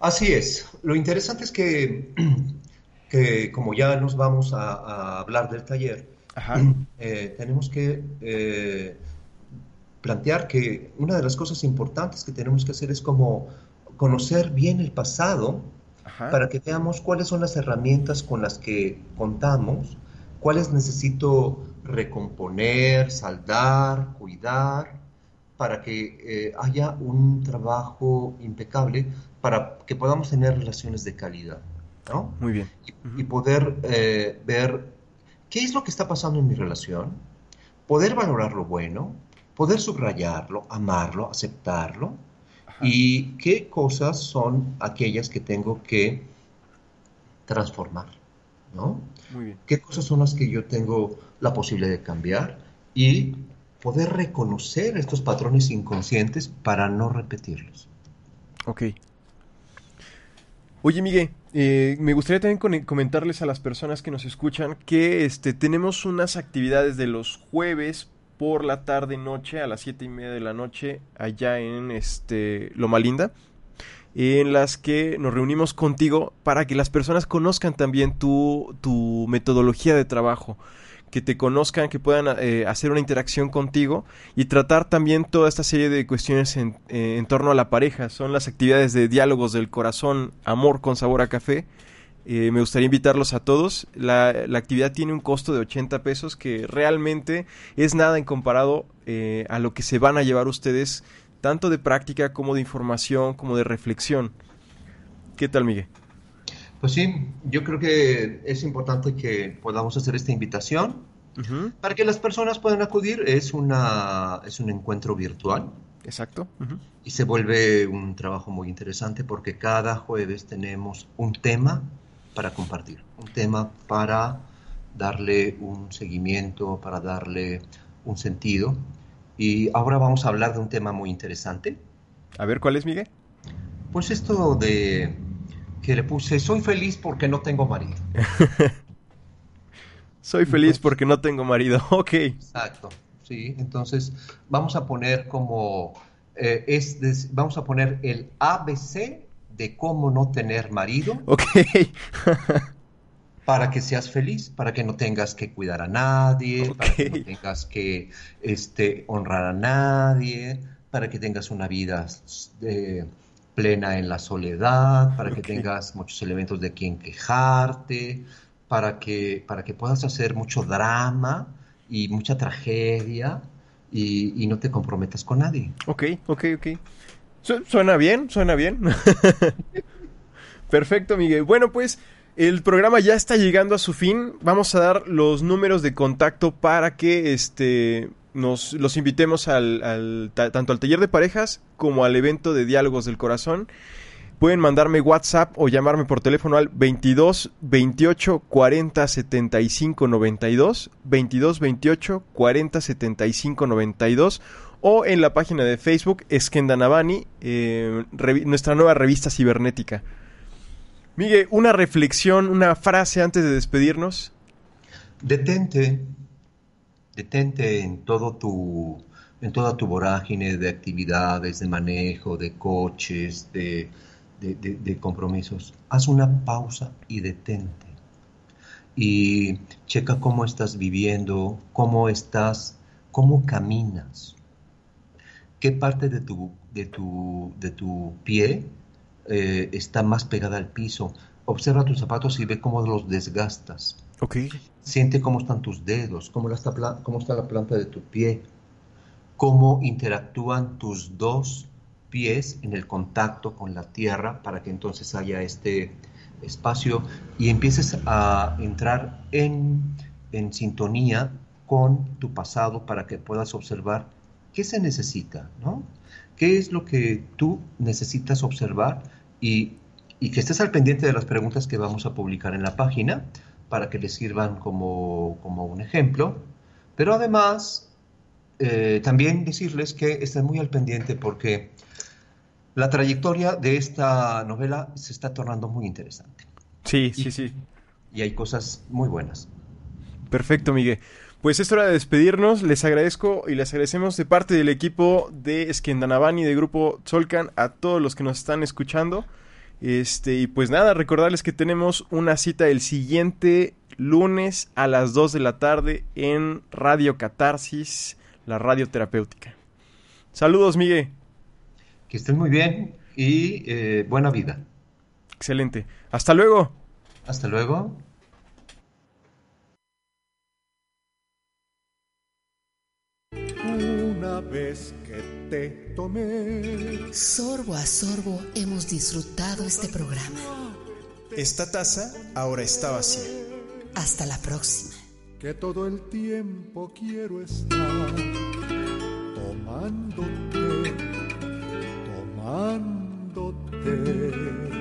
[0.00, 0.66] Así es.
[0.82, 2.08] Lo interesante es que,
[3.14, 6.08] que como ya nos vamos a, a hablar del taller,
[6.98, 8.96] eh, tenemos que eh,
[10.00, 13.46] plantear que una de las cosas importantes que tenemos que hacer es como
[13.96, 15.60] conocer bien el pasado
[16.18, 19.96] para que veamos cuáles son las herramientas con las que contamos,
[20.40, 24.98] cuáles necesito recomponer, saldar, cuidar,
[25.56, 29.06] para que eh, haya un trabajo impecable,
[29.40, 31.60] para que podamos tener relaciones de calidad,
[32.08, 32.34] ¿no?
[32.40, 32.70] Muy bien.
[33.16, 34.92] Y poder eh, ver
[35.50, 37.12] qué es lo que está pasando en mi relación,
[37.86, 39.14] poder valorar lo bueno,
[39.54, 42.14] poder subrayarlo, amarlo, aceptarlo,
[42.80, 46.22] y qué cosas son aquellas que tengo que
[47.46, 48.06] transformar,
[48.74, 49.00] ¿no?
[49.32, 49.58] Muy bien.
[49.66, 52.58] qué cosas son las que yo tengo la posibilidad de cambiar
[52.94, 53.36] y
[53.80, 57.88] poder reconocer estos patrones inconscientes para no repetirlos.
[58.66, 58.82] Ok.
[60.82, 65.52] Oye, Miguel, eh, me gustaría también comentarles a las personas que nos escuchan que este,
[65.52, 70.32] tenemos unas actividades de los jueves por la tarde noche a las siete y media
[70.32, 73.32] de la noche allá en este Loma Linda
[74.14, 79.94] en las que nos reunimos contigo para que las personas conozcan también tu, tu metodología
[79.94, 80.56] de trabajo,
[81.14, 84.04] que te conozcan, que puedan eh, hacer una interacción contigo
[84.34, 88.08] y tratar también toda esta serie de cuestiones en, eh, en torno a la pareja.
[88.08, 91.66] Son las actividades de diálogos del corazón, amor con sabor a café.
[92.26, 93.86] Eh, me gustaría invitarlos a todos.
[93.94, 97.46] La, la actividad tiene un costo de 80 pesos que realmente
[97.76, 101.04] es nada en comparado eh, a lo que se van a llevar ustedes
[101.40, 104.32] tanto de práctica como de información, como de reflexión.
[105.36, 105.86] ¿Qué tal, Miguel?
[106.84, 107.14] Pues sí,
[107.44, 110.96] yo creo que es importante que podamos hacer esta invitación
[111.80, 113.24] para que las personas puedan acudir.
[113.26, 115.70] Es, una, es un encuentro virtual.
[116.04, 116.46] Exacto.
[117.02, 121.82] Y se vuelve un trabajo muy interesante porque cada jueves tenemos un tema
[122.34, 124.40] para compartir, un tema para
[124.94, 127.62] darle un seguimiento, para darle
[128.04, 128.76] un sentido.
[129.38, 131.78] Y ahora vamos a hablar de un tema muy interesante.
[132.36, 133.08] A ver, ¿cuál es, Miguel?
[133.90, 135.23] Pues esto de
[135.84, 137.94] que le puse, soy feliz porque no tengo marido.
[140.22, 141.84] Soy feliz porque no tengo marido.
[141.90, 142.14] Ok.
[142.14, 142.88] Exacto.
[143.22, 144.14] Sí, entonces
[144.48, 145.92] vamos a poner como,
[146.34, 149.20] eh, es vamos a poner el ABC
[149.56, 151.20] de cómo no tener marido.
[151.26, 151.42] Ok.
[153.44, 157.22] para que seas feliz, para que no tengas que cuidar a nadie, para que no
[157.22, 158.10] tengas que
[158.40, 160.58] este, honrar a nadie,
[160.90, 162.06] para que tengas una vida
[162.62, 163.04] eh,
[163.54, 168.24] plena en la soledad, para que tengas muchos elementos de quien quejarte,
[168.68, 171.46] para que, para que puedas hacer mucho drama
[171.88, 173.40] y mucha tragedia
[173.92, 175.70] y, y no te comprometas con nadie.
[175.86, 176.66] Ok, ok, ok.
[177.42, 178.80] Su- Suena bien, suena bien.
[180.70, 181.44] Perfecto, Miguel.
[181.44, 181.98] Bueno, pues
[182.36, 184.32] el programa ya está llegando a su fin.
[184.40, 190.30] Vamos a dar los números de contacto para que este nos los invitemos al, al-
[190.34, 193.68] ta- tanto al taller de parejas como al evento de diálogos del corazón.
[194.38, 202.22] Pueden mandarme WhatsApp o llamarme por teléfono al 22 28 40 75 92, 22 28
[202.32, 204.42] 40 75 92
[204.80, 208.04] o en la página de Facebook Skenda Navani, eh,
[208.44, 210.02] nuestra nueva revista cibernética.
[211.16, 214.32] Miguel, una reflexión, una frase antes de despedirnos.
[215.22, 216.00] Detente,
[217.14, 219.02] detente en todo tu,
[219.40, 223.90] en toda tu vorágine de actividades, de manejo, de coches, de,
[225.00, 225.74] compromisos.
[225.88, 227.86] Haz una pausa y detente.
[228.96, 232.78] Y checa cómo estás viviendo, cómo estás,
[233.10, 234.36] cómo caminas.
[235.60, 238.64] ¿Qué parte de tu, de tu, de tu pie
[239.26, 241.14] eh, está más pegada al piso?
[241.46, 244.03] Observa tus zapatos y ve cómo los desgastas.
[244.20, 244.36] Ok.
[244.82, 248.42] Siente cómo están tus dedos, cómo está, pla- cómo está la planta de tu pie,
[249.36, 251.66] cómo interactúan tus dos
[252.10, 255.92] pies en el contacto con la tierra para que entonces haya este
[256.42, 257.02] espacio
[257.38, 259.82] y empieces a entrar en,
[260.32, 261.32] en sintonía
[261.66, 264.06] con tu pasado para que puedas observar
[264.52, 265.82] qué se necesita, ¿no?
[266.36, 269.02] ¿Qué es lo que tú necesitas observar
[269.40, 269.72] y,
[270.20, 273.24] y que estés al pendiente de las preguntas que vamos a publicar en la página
[273.68, 276.38] para que les sirvan como, como un ejemplo?
[276.96, 277.90] Pero además,
[278.58, 281.70] eh, también decirles que estén muy al pendiente porque
[282.74, 286.46] la trayectoria de esta novela se está tornando muy interesante.
[286.84, 287.52] Sí, sí, sí.
[288.12, 289.48] Y hay cosas muy buenas.
[290.30, 290.98] Perfecto, Miguel.
[291.40, 292.62] Pues es hora de despedirnos.
[292.62, 297.68] Les agradezco y les agradecemos de parte del equipo de Esquendanavani de Grupo Solcan a
[297.70, 299.26] todos los que nos están escuchando.
[299.84, 305.34] Este, y pues nada, recordarles que tenemos una cita el siguiente lunes a las 2
[305.34, 308.16] de la tarde en Radio Catarsis,
[308.46, 309.54] la radio terapéutica.
[310.32, 311.10] Saludos, Miguel.
[312.08, 314.58] Que estén muy bien y eh, buena vida.
[315.36, 315.84] Excelente.
[316.10, 316.72] Hasta luego.
[317.26, 317.94] Hasta luego.
[323.34, 324.94] Una vez
[325.54, 327.12] te tomé.
[327.12, 330.74] Sorbo a sorbo hemos disfrutado este programa.
[331.36, 333.22] Esta taza ahora está vacía.
[333.94, 334.94] Hasta la próxima.
[335.38, 338.14] Que todo el tiempo quiero estar
[339.36, 340.92] tomándote,
[342.34, 344.73] tomándote.